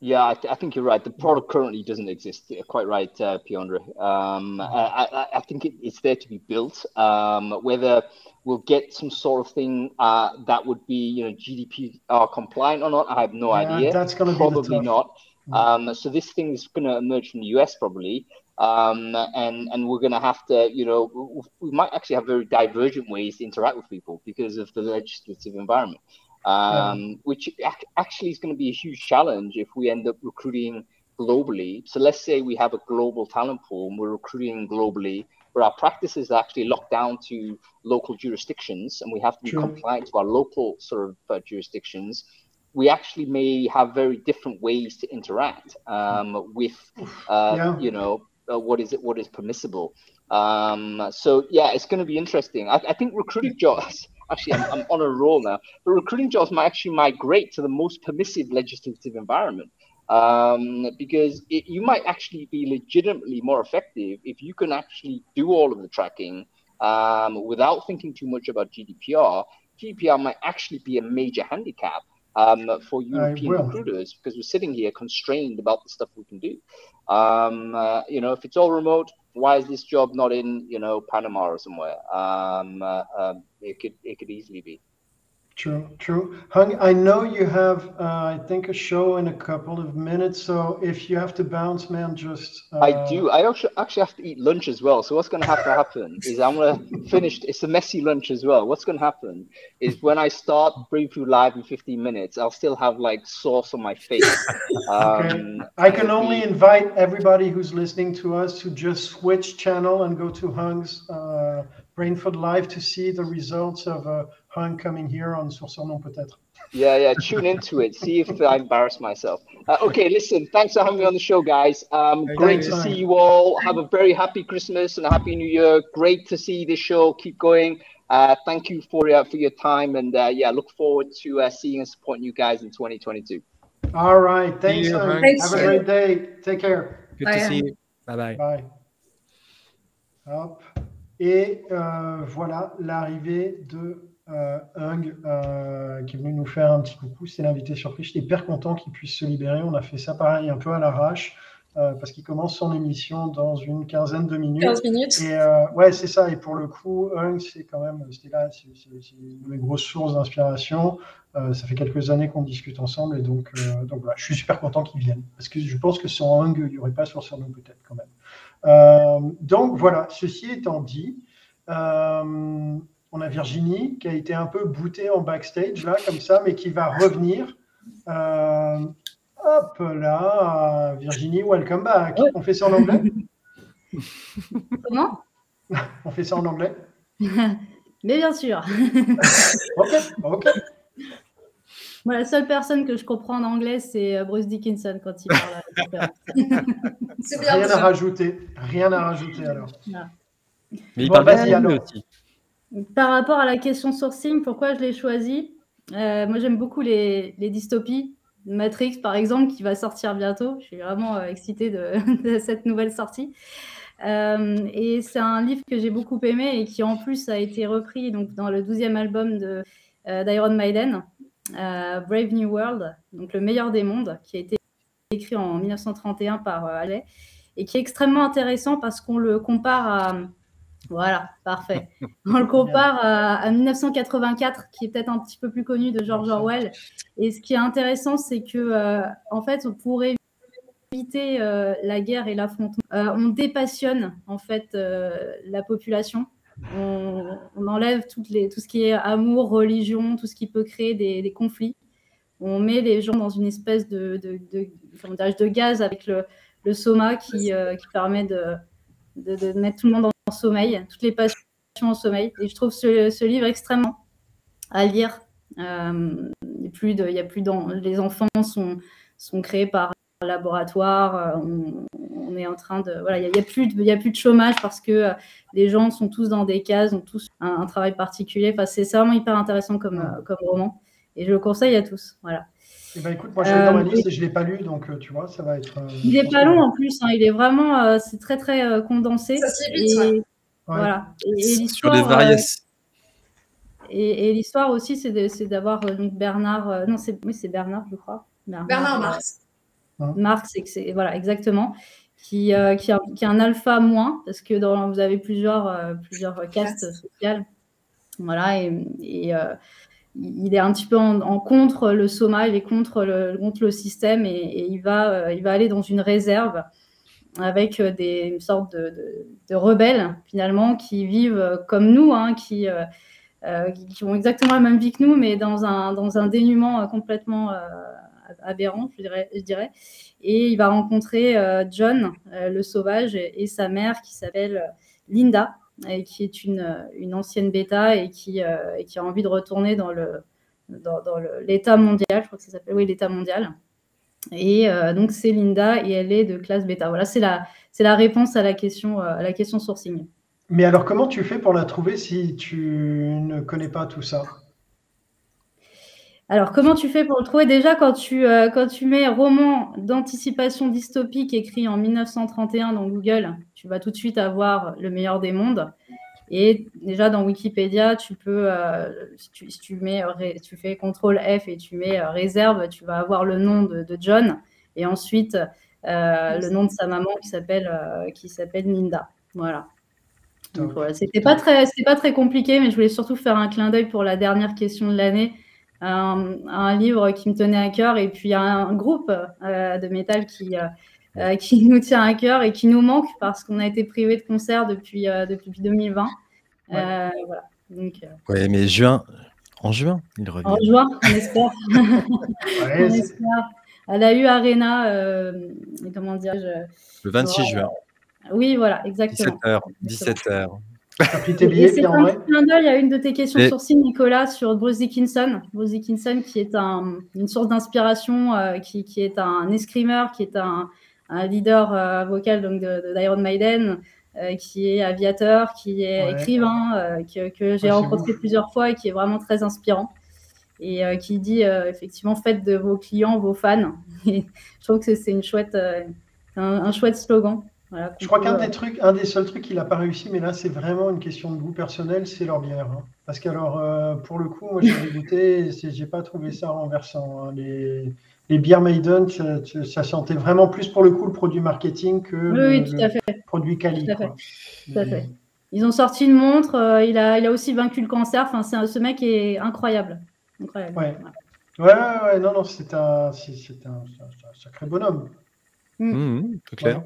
[0.00, 1.02] Yeah, I, th- I, think you're right.
[1.02, 2.46] The product currently doesn't exist.
[2.48, 3.78] You're quite right, uh, Piondre.
[4.02, 6.84] Um, I, I, I, think it, it's there to be built.
[6.96, 8.02] Um, whether
[8.44, 12.90] we'll get some sort of thing uh, that would be, you know, GDPR compliant or
[12.90, 13.92] not, I have no yeah, idea.
[13.92, 15.14] That's going to probably be not.
[15.52, 18.26] Um, so this thing is going to emerge from the US probably,
[18.62, 22.44] um, and and we're going to have to, you know, we might actually have very
[22.44, 26.00] divergent ways to interact with people because of the legislative environment
[26.44, 27.14] um, yeah.
[27.24, 27.48] which
[27.96, 30.84] actually is going to be a huge challenge if we end up recruiting
[31.18, 31.86] globally.
[31.86, 35.74] So let's say we have a global talent pool and we're recruiting globally, where our
[35.78, 39.60] practices are actually locked down to local jurisdictions and we have to be True.
[39.60, 42.24] compliant to our local sort of uh, jurisdictions.
[42.74, 46.72] We actually may have very different ways to interact um, with,
[47.28, 47.78] uh, yeah.
[47.78, 49.02] you know, uh, what is it?
[49.02, 49.94] What is permissible?
[50.30, 52.68] Um, so yeah, it's going to be interesting.
[52.68, 55.58] I, I think recruiting jobs actually I'm, I'm on a roll now.
[55.84, 59.70] But recruiting jobs might actually migrate to the most permissive legislative environment
[60.08, 65.50] um, because it, you might actually be legitimately more effective if you can actually do
[65.50, 66.46] all of the tracking
[66.80, 69.44] um, without thinking too much about GDPR.
[69.80, 72.02] GDPR might actually be a major handicap
[72.36, 76.56] um, for European recruiters because we're sitting here constrained about the stuff we can do.
[77.08, 80.78] Um, uh, you know, if it's all remote, why is this job not in you
[80.78, 81.96] know Panama or somewhere?
[82.12, 84.80] Um, uh, um, it could it could easily be.
[85.54, 86.40] True, true.
[86.48, 90.42] Hung, I know you have, uh, I think, a show in a couple of minutes.
[90.42, 92.64] So if you have to bounce, man, just.
[92.72, 92.80] Uh...
[92.80, 93.28] I do.
[93.28, 95.02] I actually actually have to eat lunch as well.
[95.02, 97.40] So what's going to have to happen is I'm going to finish.
[97.44, 98.66] It's a messy lunch as well.
[98.66, 99.46] What's going to happen
[99.80, 103.74] is when I start Brain Food Live in 15 minutes, I'll still have like sauce
[103.74, 104.24] on my face.
[104.90, 105.28] okay.
[105.28, 106.46] Um, I can only be...
[106.46, 111.08] invite everybody who's listening to us to just switch channel and go to Hung's.
[111.10, 111.64] Uh,
[111.96, 116.00] Brainfood Live to see the results of uh, Hung coming here on Sur Son Nom
[116.00, 116.38] peut-être.
[116.72, 117.94] Yeah, yeah, tune into it.
[117.94, 119.42] See if I embarrass myself.
[119.68, 121.84] Uh, okay, listen, thanks for having me on the show, guys.
[121.92, 123.60] Um, great to see you all.
[123.60, 125.82] Have a very happy Christmas and a happy New Year.
[125.92, 127.12] Great to see this show.
[127.14, 127.80] Keep going.
[128.08, 131.50] Uh, thank you for uh, for your time, and uh, yeah, look forward to uh,
[131.50, 133.42] seeing and supporting you guys in 2022.
[133.94, 134.88] All right, thanks.
[134.88, 136.28] You, thanks Have a great day.
[136.42, 137.08] Take care.
[137.18, 137.38] Good bye.
[137.38, 137.76] to see you.
[138.06, 138.62] Bye bye.
[140.26, 140.62] Bye.
[141.24, 146.96] Et euh, voilà l'arrivée de euh, Hung euh, qui est venu nous faire un petit
[146.96, 147.26] coucou.
[147.26, 148.06] C'est l'invité surprise.
[148.06, 149.62] J'étais hyper content qu'il puisse se libérer.
[149.62, 151.36] On a fait ça pareil un peu à l'arrache.
[151.74, 154.64] parce qu'il commence son émission dans une quinzaine de minutes.
[154.64, 155.20] 15 minutes.
[155.20, 155.38] Et
[155.76, 156.28] ouais, c'est ça.
[156.28, 158.66] Et pour le coup, Hung, c'est quand même, c'était là, c'est
[159.12, 160.98] une de mes grosses sources d'inspiration.
[161.34, 163.20] ça fait quelques années qu'on discute ensemble.
[163.20, 163.52] Et donc,
[163.84, 165.22] donc voilà, je suis super content qu'il vienne.
[165.36, 167.94] Parce que je pense que sans Hung, il n'y aurait pas sur nous peut-être quand
[167.94, 168.10] même.
[168.64, 171.18] Euh, donc voilà, ceci étant dit,
[171.68, 172.78] euh,
[173.12, 176.54] on a Virginie qui a été un peu bootée en backstage là, comme ça, mais
[176.54, 177.56] qui va revenir.
[178.08, 178.86] Euh,
[179.44, 182.20] hop là, Virginie, welcome back.
[182.34, 183.02] On fait ça en anglais?
[184.84, 185.20] Comment?
[186.04, 186.74] On fait ça en anglais?
[188.04, 188.60] Mais bien sûr.
[189.76, 190.48] ok, ok.
[192.04, 195.28] Moi, la seule personne que je comprends en anglais, c'est euh, Bruce Dickinson quand il
[195.28, 196.08] parle.
[197.20, 198.40] c'est bien rien à rajouter.
[198.56, 199.70] Rien à rajouter alors.
[200.72, 202.04] Mais il parle bien aussi.
[202.94, 205.54] Par rapport à la question sourcing, pourquoi je l'ai choisi?
[205.92, 208.16] Euh, Moi, j'aime beaucoup les, les, dystopies.
[208.46, 210.56] Matrix, par exemple, qui va sortir bientôt.
[210.58, 213.32] Je suis vraiment euh, excitée de, cette nouvelle sortie.
[214.04, 218.10] et c'est un livre que j'ai beaucoup aimé et qui en plus a été repris
[218.10, 219.38] donc, dans le 12e album
[220.04, 221.04] d'Iron Maiden.
[221.50, 224.56] Euh, Brave New World, donc le meilleur des mondes, qui a été
[225.10, 227.04] écrit en 1931 par euh, Allais
[227.56, 230.16] et qui est extrêmement intéressant parce qu'on le compare à
[230.90, 231.90] voilà, parfait.
[232.26, 236.28] On le compare à, 1984, qui est peut-être un petit peu plus connu de George
[236.28, 236.72] Orwell.
[237.16, 242.34] Et ce qui est intéressant, c'est que, euh, en fait, pour éviter la guerre et
[242.34, 246.26] l'affrontement, on dépassionne en fait la population
[246.76, 251.76] on, enlève tout ce qui est amour, religion, tout ce qui peut créer des, conflits.
[252.40, 256.24] On met les gens dans une espèce de, de, de, gaz avec le,
[256.72, 261.36] soma qui, euh, permet de, mettre tout le monde en sommeil, toutes les passions
[261.82, 262.32] en sommeil.
[262.40, 263.96] Et je trouve ce, livre extrêmement
[264.70, 265.20] à lire.
[265.58, 266.30] Euh,
[266.72, 269.91] plus de, il y a plus dans, les enfants sont créés par
[270.22, 271.40] laboratoire.
[271.44, 271.86] On,
[272.32, 272.92] on est en train de.
[273.00, 275.12] Voilà, il n'y a, plus de, a plus de chômage parce que euh,
[275.54, 278.52] les gens sont tous dans des cases, ont tous un, travail particulier.
[278.52, 280.80] Enfin, c'est vraiment hyper intéressant comme, euh, comme roman.
[281.16, 282.16] Et je le conseille à tous.
[282.22, 282.46] Voilà.
[282.96, 284.58] Eh ben, écoute, moi je l'ai dans ma liste et je ne l'ai pas lu,
[284.58, 285.74] donc tu vois, ça va être.
[286.04, 287.98] il n'est pas long en plus, hein, il est vraiment.
[287.98, 289.38] c'est très très condensé.
[289.38, 290.22] Ça et...
[290.66, 291.06] Voilà.
[291.68, 292.62] Sur les variations.
[293.88, 296.86] Et, l'histoire aussi, c'est d'avoir Bernard.
[296.86, 298.26] non, c'est oui, Bernard, je crois.
[298.46, 299.41] Bernard, Marx.
[300.16, 300.52] Marx,
[300.94, 301.74] voilà, exactement.
[302.16, 306.92] Qui, qui, a, qui, un alpha moins, parce que dans, vous avez plusieurs, plusieurs castes
[306.92, 307.44] sociales.
[308.18, 309.34] Voilà, et,
[310.14, 313.70] il est un petit peu en, contre le soma, il est contre le, contre le
[313.70, 316.62] système et, il, va, il va aller dans une réserve
[317.40, 318.94] avec des une sorte de,
[319.48, 322.68] de, rebelles finalement qui vivent comme nous, hein, qui,
[323.94, 327.50] qui, ont exactement la même vie que nous, mais dans un, dans un dénuement complètement
[328.42, 329.70] aberrant, je dirais.
[330.20, 331.36] Et il va rencontrer
[331.70, 334.74] John, le sauvage, et, sa mère qui s'appelle
[335.08, 335.56] Linda,
[335.88, 339.76] et qui est une, une ancienne bêta et qui, euh, qui a envie de retourner
[339.76, 340.22] dans le
[340.68, 341.02] dans,
[341.46, 343.52] l'état mondial, je crois que ça s'appelle, oui, l'état mondial.
[344.30, 346.88] Et euh, donc c'est Linda et elle est de classe bêta.
[346.88, 347.46] Voilà, c'est la,
[347.78, 350.06] la réponse à la question, euh, à la question sourcing.
[350.48, 352.56] Mais alors comment tu fais pour la trouver si tu
[353.20, 354.22] ne connais pas tout ça?
[356.32, 357.44] Alors, comment tu fais pour le trouver?
[357.44, 363.36] Déjà, quand tu, euh, quand tu mets roman d'anticipation dystopique écrit en 1931 dans Google,
[363.54, 365.70] tu vas tout de suite avoir le meilleur des mondes.
[366.30, 370.02] Et déjà, dans Wikipédia, tu peux, euh, si, tu, mets,
[370.42, 373.84] tu fais CTRL F et tu mets euh, réserve, tu vas avoir le nom de,
[374.00, 374.38] John
[374.74, 375.36] et ensuite
[375.84, 377.70] le nom de sa maman qui s'appelle
[378.14, 379.10] qui s'appelle Linda.
[379.34, 379.66] Voilà.
[380.54, 380.94] Donc, voilà.
[380.94, 384.02] C'était pas très, pas très compliqué, mais je voulais surtout faire un clin d'œil pour
[384.02, 385.34] la dernière question de l'année
[385.82, 389.10] un, livre qui me tenait à cœur et puis un, groupe
[389.42, 390.66] euh, de métal qui, euh,
[391.16, 394.16] euh, qui nous tient à cœur et qui nous manque parce qu'on a été privé
[394.16, 396.08] de concert depuis, depuis 2020.
[396.68, 397.10] voilà.
[397.70, 397.94] Donc,
[398.28, 399.02] ouais, mais juin,
[399.62, 400.46] en juin, il revient.
[400.46, 401.50] En juin, on espère.
[401.74, 403.48] on espère.
[403.88, 405.32] Elle a eu Arena,
[405.94, 407.68] comment dire Le 26 juin.
[408.30, 409.38] Oui, voilà, exactement.
[409.42, 409.60] 17h.
[409.84, 410.48] 17h.
[411.00, 415.40] C'est un clin d'œil à une de tes questions sur ci, Nicolas, sur Bruce Dickinson.
[415.52, 420.22] Bruce Dickinson, qui est un, une source d'inspiration, euh, qui, qui, est un escrimeur, qui
[420.22, 420.68] est un,
[421.08, 423.80] un leader euh, vocal donc, d'Iron Maiden,
[424.16, 428.88] euh, qui est aviateur, qui est écrivain, que, que j'ai rencontré plusieurs fois et qui
[428.88, 429.92] est vraiment très inspirant.
[430.60, 433.72] Et qui dit effectivement, faites de vos clients vos fans.
[434.06, 434.24] Et
[434.60, 435.56] je trouve que c'est une chouette,
[436.36, 437.42] un chouette slogan
[438.00, 440.32] je crois qu'un des trucs, un des seuls trucs qu'il n'a pas réussi, mais là
[440.32, 442.66] c'est vraiment une question de goût personnel, c'est leur bière.
[442.70, 442.84] Hein.
[443.06, 447.24] Parce que alors, euh, pour le coup, moi j'ai goûté, j'ai pas trouvé ça renversant.
[447.28, 447.32] Hein.
[447.34, 447.92] Les,
[448.28, 453.24] les bières Maiden, ça, sentait vraiment plus pour le coup le produit marketing que le,
[453.26, 453.86] produit quali.
[453.86, 455.08] Tout à fait.
[455.54, 458.24] Ils ont sorti une montre, euh, il, a, il a aussi vaincu le cancer.
[458.26, 460.00] Enfin, c'est ce mec est incroyable.
[460.40, 460.76] incroyable.
[460.78, 460.96] Ouais.
[461.58, 463.84] Ouais, ouais, non, non, c'est un, un,
[464.32, 465.10] sacré bonhomme.
[465.78, 465.92] Mmh.
[465.92, 466.82] Mmh, clair.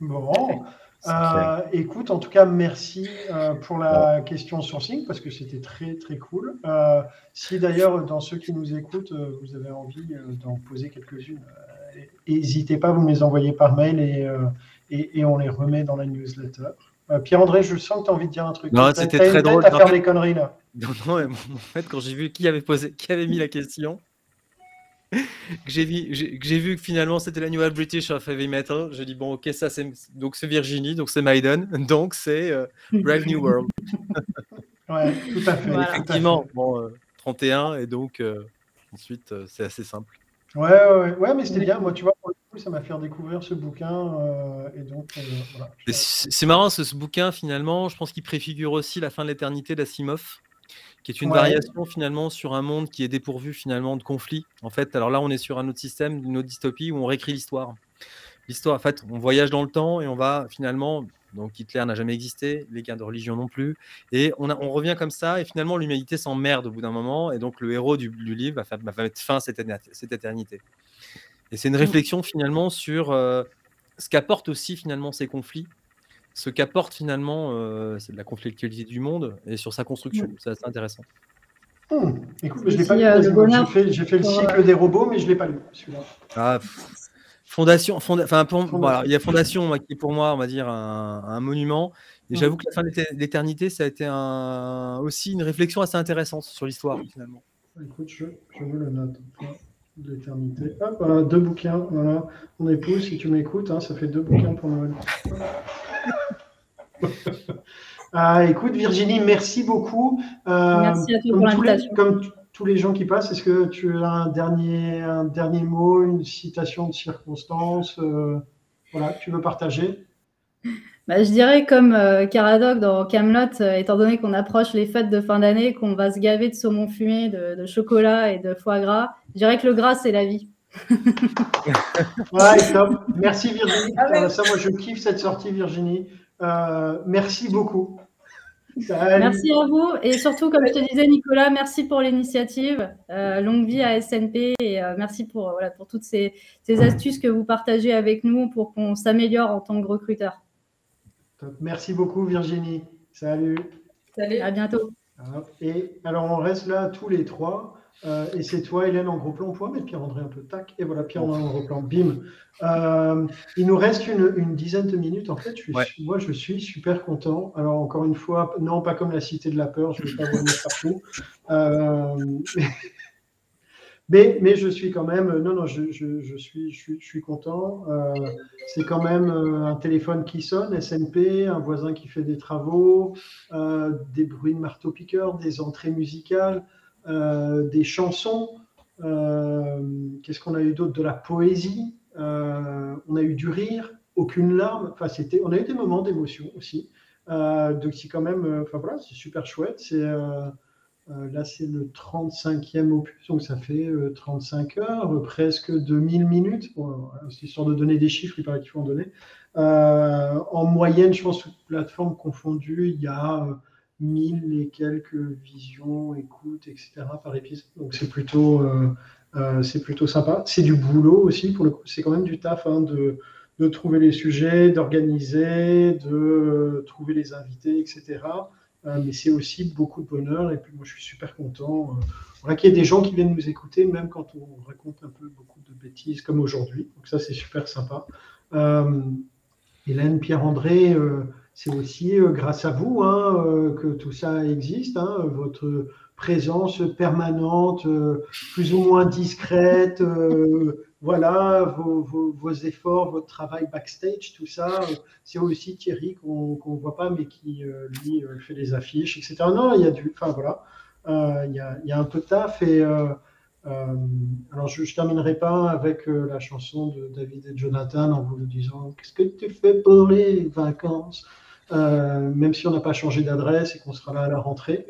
[0.00, 0.32] Bon.
[1.08, 5.96] Euh, écoute, en tout cas, merci euh, pour la question sourcing parce que c'était très
[5.96, 6.60] très cool.
[6.64, 7.02] Euh,
[7.34, 11.42] si d'ailleurs, dans ceux qui nous écoutent, vous avez envie d'en poser quelques-unes,
[12.28, 14.28] n'hésitez pas, vous me les envoyez par mail et,
[14.90, 16.68] et, on les remet dans la newsletter.
[17.24, 18.72] Pierre-André, je sens que tu as envie de dire un truc.
[18.72, 19.66] Non, c'était très drôle.
[19.66, 20.56] à faire des conneries là.
[20.74, 23.96] Non, non, en fait, quand j'ai vu qui avait posé, qui avait mis la question,
[23.96, 24.02] que
[25.66, 28.88] j'ai vu, que j'ai vu que finalement c'était la Nouvelle British of Heavy Metal.
[28.92, 32.66] Je dis bon, ok, ça c'est donc c'est Virginie, donc c'est Maiden, donc c'est euh,
[32.92, 33.68] Brave New World.
[34.88, 35.70] ouais, tout à fait.
[35.70, 38.44] Effectivement, bon, 31 euh, et donc euh,
[38.92, 40.18] ensuite c'est assez simple.
[40.54, 41.78] Ouais, ouais, ouais, mais c'était bien.
[41.78, 44.18] Moi, tu vois, pour le coup, ça m'a fait découvrir ce bouquin
[44.76, 45.18] et donc
[45.52, 45.70] voilà.
[45.86, 47.88] C'est marrant ce, ce, bouquin finalement.
[47.88, 50.42] Je pense qu'il préfigure aussi la fin de l'éternité d'Asimov
[51.02, 54.46] qui est une variation finalement sur un monde qui est dépourvu finalement de conflits.
[54.62, 57.06] En fait, alors là, on est sur un autre système, une autre dystopie où on
[57.06, 57.74] réécrit l'histoire.
[58.48, 61.94] L'histoire, en fait, on voyage dans le temps et on va finalement, donc Hitler n'a
[61.94, 63.76] jamais existé, les guerres de religion non plus,
[64.10, 67.38] et on, on revient comme ça et finalement l'humanité s'emmerde au bout d'un moment et
[67.38, 69.60] donc le héros du, livre va, faire, va, mettre fin à cette,
[69.92, 70.60] cette éternité.
[71.50, 71.78] Et c'est une mmh.
[71.78, 73.44] réflexion finalement sur euh,
[73.98, 75.66] ce qu'apportent aussi finalement ces conflits
[76.34, 80.28] ce qu'apporte finalement euh, c'est de la conflictualité du monde et sur sa construction.
[80.38, 81.02] C'est assez intéressant.
[81.90, 82.14] Hmm.
[82.42, 83.04] Écoute, je l'ai pas lu.
[83.04, 83.22] Euh,
[83.90, 85.58] j'ai fait, le cycle des robots, mais je ne l'ai pas lu.
[86.36, 86.58] Ah,
[87.44, 88.16] fondation, enfin,
[89.04, 91.92] il y a Fondation qui est pour moi, on va dire, un, monument.
[92.30, 95.98] Et j'avoue que la fin de l'éternité, ça a été un, aussi une réflexion assez
[95.98, 97.42] intéressante sur l'histoire, finalement.
[97.82, 98.24] Écoute, je,
[98.58, 99.20] je le note
[99.98, 100.76] de l'éternité.
[100.80, 101.78] Hop, voilà, deux bouquins.
[101.90, 102.26] Voilà.
[102.58, 104.94] Mon épouse, si tu m'écoutes, hein, ça fait deux bouquins pour Noël.
[108.12, 110.22] ah, écoute, Virginie, merci beaucoup.
[110.46, 111.94] Euh, merci à toi pour l'invitation.
[111.94, 112.20] Comme
[112.52, 116.24] tous les gens qui passent, est-ce que tu as un dernier, un dernier mot, une
[116.24, 118.38] citation de circonstance euh,
[118.92, 120.06] voilà, tu veux partager?
[121.08, 125.10] Bah, je dirais comme euh, Caradoc dans Camelot, euh, étant donné qu'on approche les fêtes
[125.10, 128.78] de fin d'année, qu'on va se gaver de saumon fumé, de, chocolat et de foie
[128.80, 130.48] gras, je dirais que le gras, c'est la vie.
[132.32, 133.04] ouais, top.
[133.16, 133.94] Merci Virginie.
[133.96, 136.08] Ah ça, moi, je kiffe cette sortie, Virginie.
[136.40, 138.00] Euh, merci beaucoup.
[138.76, 139.92] Merci à vous.
[140.02, 142.90] Et surtout, comme je te disais, Nicolas, merci pour l'initiative.
[143.08, 147.44] longue vie à SNP et merci pour, voilà, pour toutes ces, ces astuces que vous
[147.44, 150.42] partagez avec nous pour qu'on s'améliore en tant que recruteur.
[151.60, 152.82] Merci beaucoup, Virginie.
[153.12, 153.58] Salut.
[154.16, 154.90] Salut, à bientôt.
[155.60, 157.78] Et alors, on reste là tous les trois.
[158.04, 159.48] Euh, et c'est toi, Hélène, en gros plan.
[159.48, 160.74] On pourrait mettre Pierre-André un peu, tac.
[160.78, 162.18] Et voilà, Pierre-André en gros plan, bim.
[162.62, 163.26] Euh,
[163.56, 165.30] il nous reste une, dizaine de minutes.
[165.30, 165.54] En fait,
[165.98, 167.52] moi, je suis super content.
[167.56, 170.16] Alors, encore une fois, non, pas comme la Cité de la Peur, je ne vais
[170.16, 171.02] pas vous mettre partout.
[171.50, 172.38] Euh,
[174.08, 177.84] mais, mais je suis quand même, non, non, je, je, suis, je, suis, content.
[177.88, 178.12] Euh,
[178.74, 183.14] c'est quand même un téléphone qui sonne, SNP, un voisin qui fait des travaux,
[183.52, 186.64] des bruits de marteau-piqueur, des entrées musicales,
[187.06, 188.50] des chansons.
[188.98, 190.92] Qu'est-ce qu'on a eu d'autre?
[190.92, 191.94] De la poésie.
[192.16, 194.90] on a eu du rire, aucune larme.
[194.92, 196.90] Enfin, c'était, on a eu des moments d'émotion aussi.
[197.28, 199.80] donc, c'est quand même, enfin voilà, c'est super chouette.
[199.80, 200.04] C'est
[201.10, 206.26] euh, là, c'est le 35e opus, donc ça fait 35 euh, heures, euh, presque 2000
[206.26, 206.72] minutes.
[207.30, 209.12] c'est histoire de donner des chiffres, il paraît qu'il faut en donner.
[209.54, 213.60] en moyenne, je pense, toutes plateformes confondues, il y a
[214.02, 216.92] 1000 et quelques visions, écoutes, etc.
[217.22, 217.64] par épisode.
[217.76, 218.62] Donc c'est plutôt,
[219.62, 220.42] c'est plutôt sympa.
[220.46, 221.82] C'est du boulot aussi, pour le coup.
[221.86, 223.18] C'est quand même du taf hein, de,
[223.58, 228.20] de trouver les sujets, d'organiser, de trouver les invités, etc.
[228.84, 230.50] Euh, mais c'est aussi beaucoup de bonheur.
[230.50, 231.96] Et puis moi, je suis super content.
[231.96, 232.04] Euh,
[232.42, 235.08] voilà, qu'il y ait des gens qui viennent nous écouter, même quand on raconte un
[235.08, 236.88] peu beaucoup de bêtises, comme aujourd'hui.
[236.96, 238.06] Donc ça, c'est super sympa.
[238.52, 239.02] Euh,
[239.86, 240.96] Hélène, Pierre-André,
[241.54, 244.96] c'est aussi grâce à vous hein, que tout ça existe.
[244.96, 247.86] Hein, votre présence permanente,
[248.54, 250.02] plus ou moins discrète,
[251.02, 254.82] voilà, vos, efforts, votre travail backstage, tout ça.
[255.24, 259.18] C'est aussi Thierry qu'on ne voit pas, mais qui, euh, lui, euh, fait les affiches,
[259.18, 259.50] etc.
[259.52, 260.14] Non, il y a du.
[260.14, 260.62] Enfin, voilà.
[261.08, 262.62] Euh, il, y a, un peu de taf.
[262.62, 268.38] Et, alors, je ne terminerai pas avec la chanson de David et Jonathan en vous
[268.46, 271.26] disant Qu'est-ce que tu fais pour les vacances?
[271.72, 274.86] Même si on n'a pas changé d'adresse et qu'on sera là à la rentrée.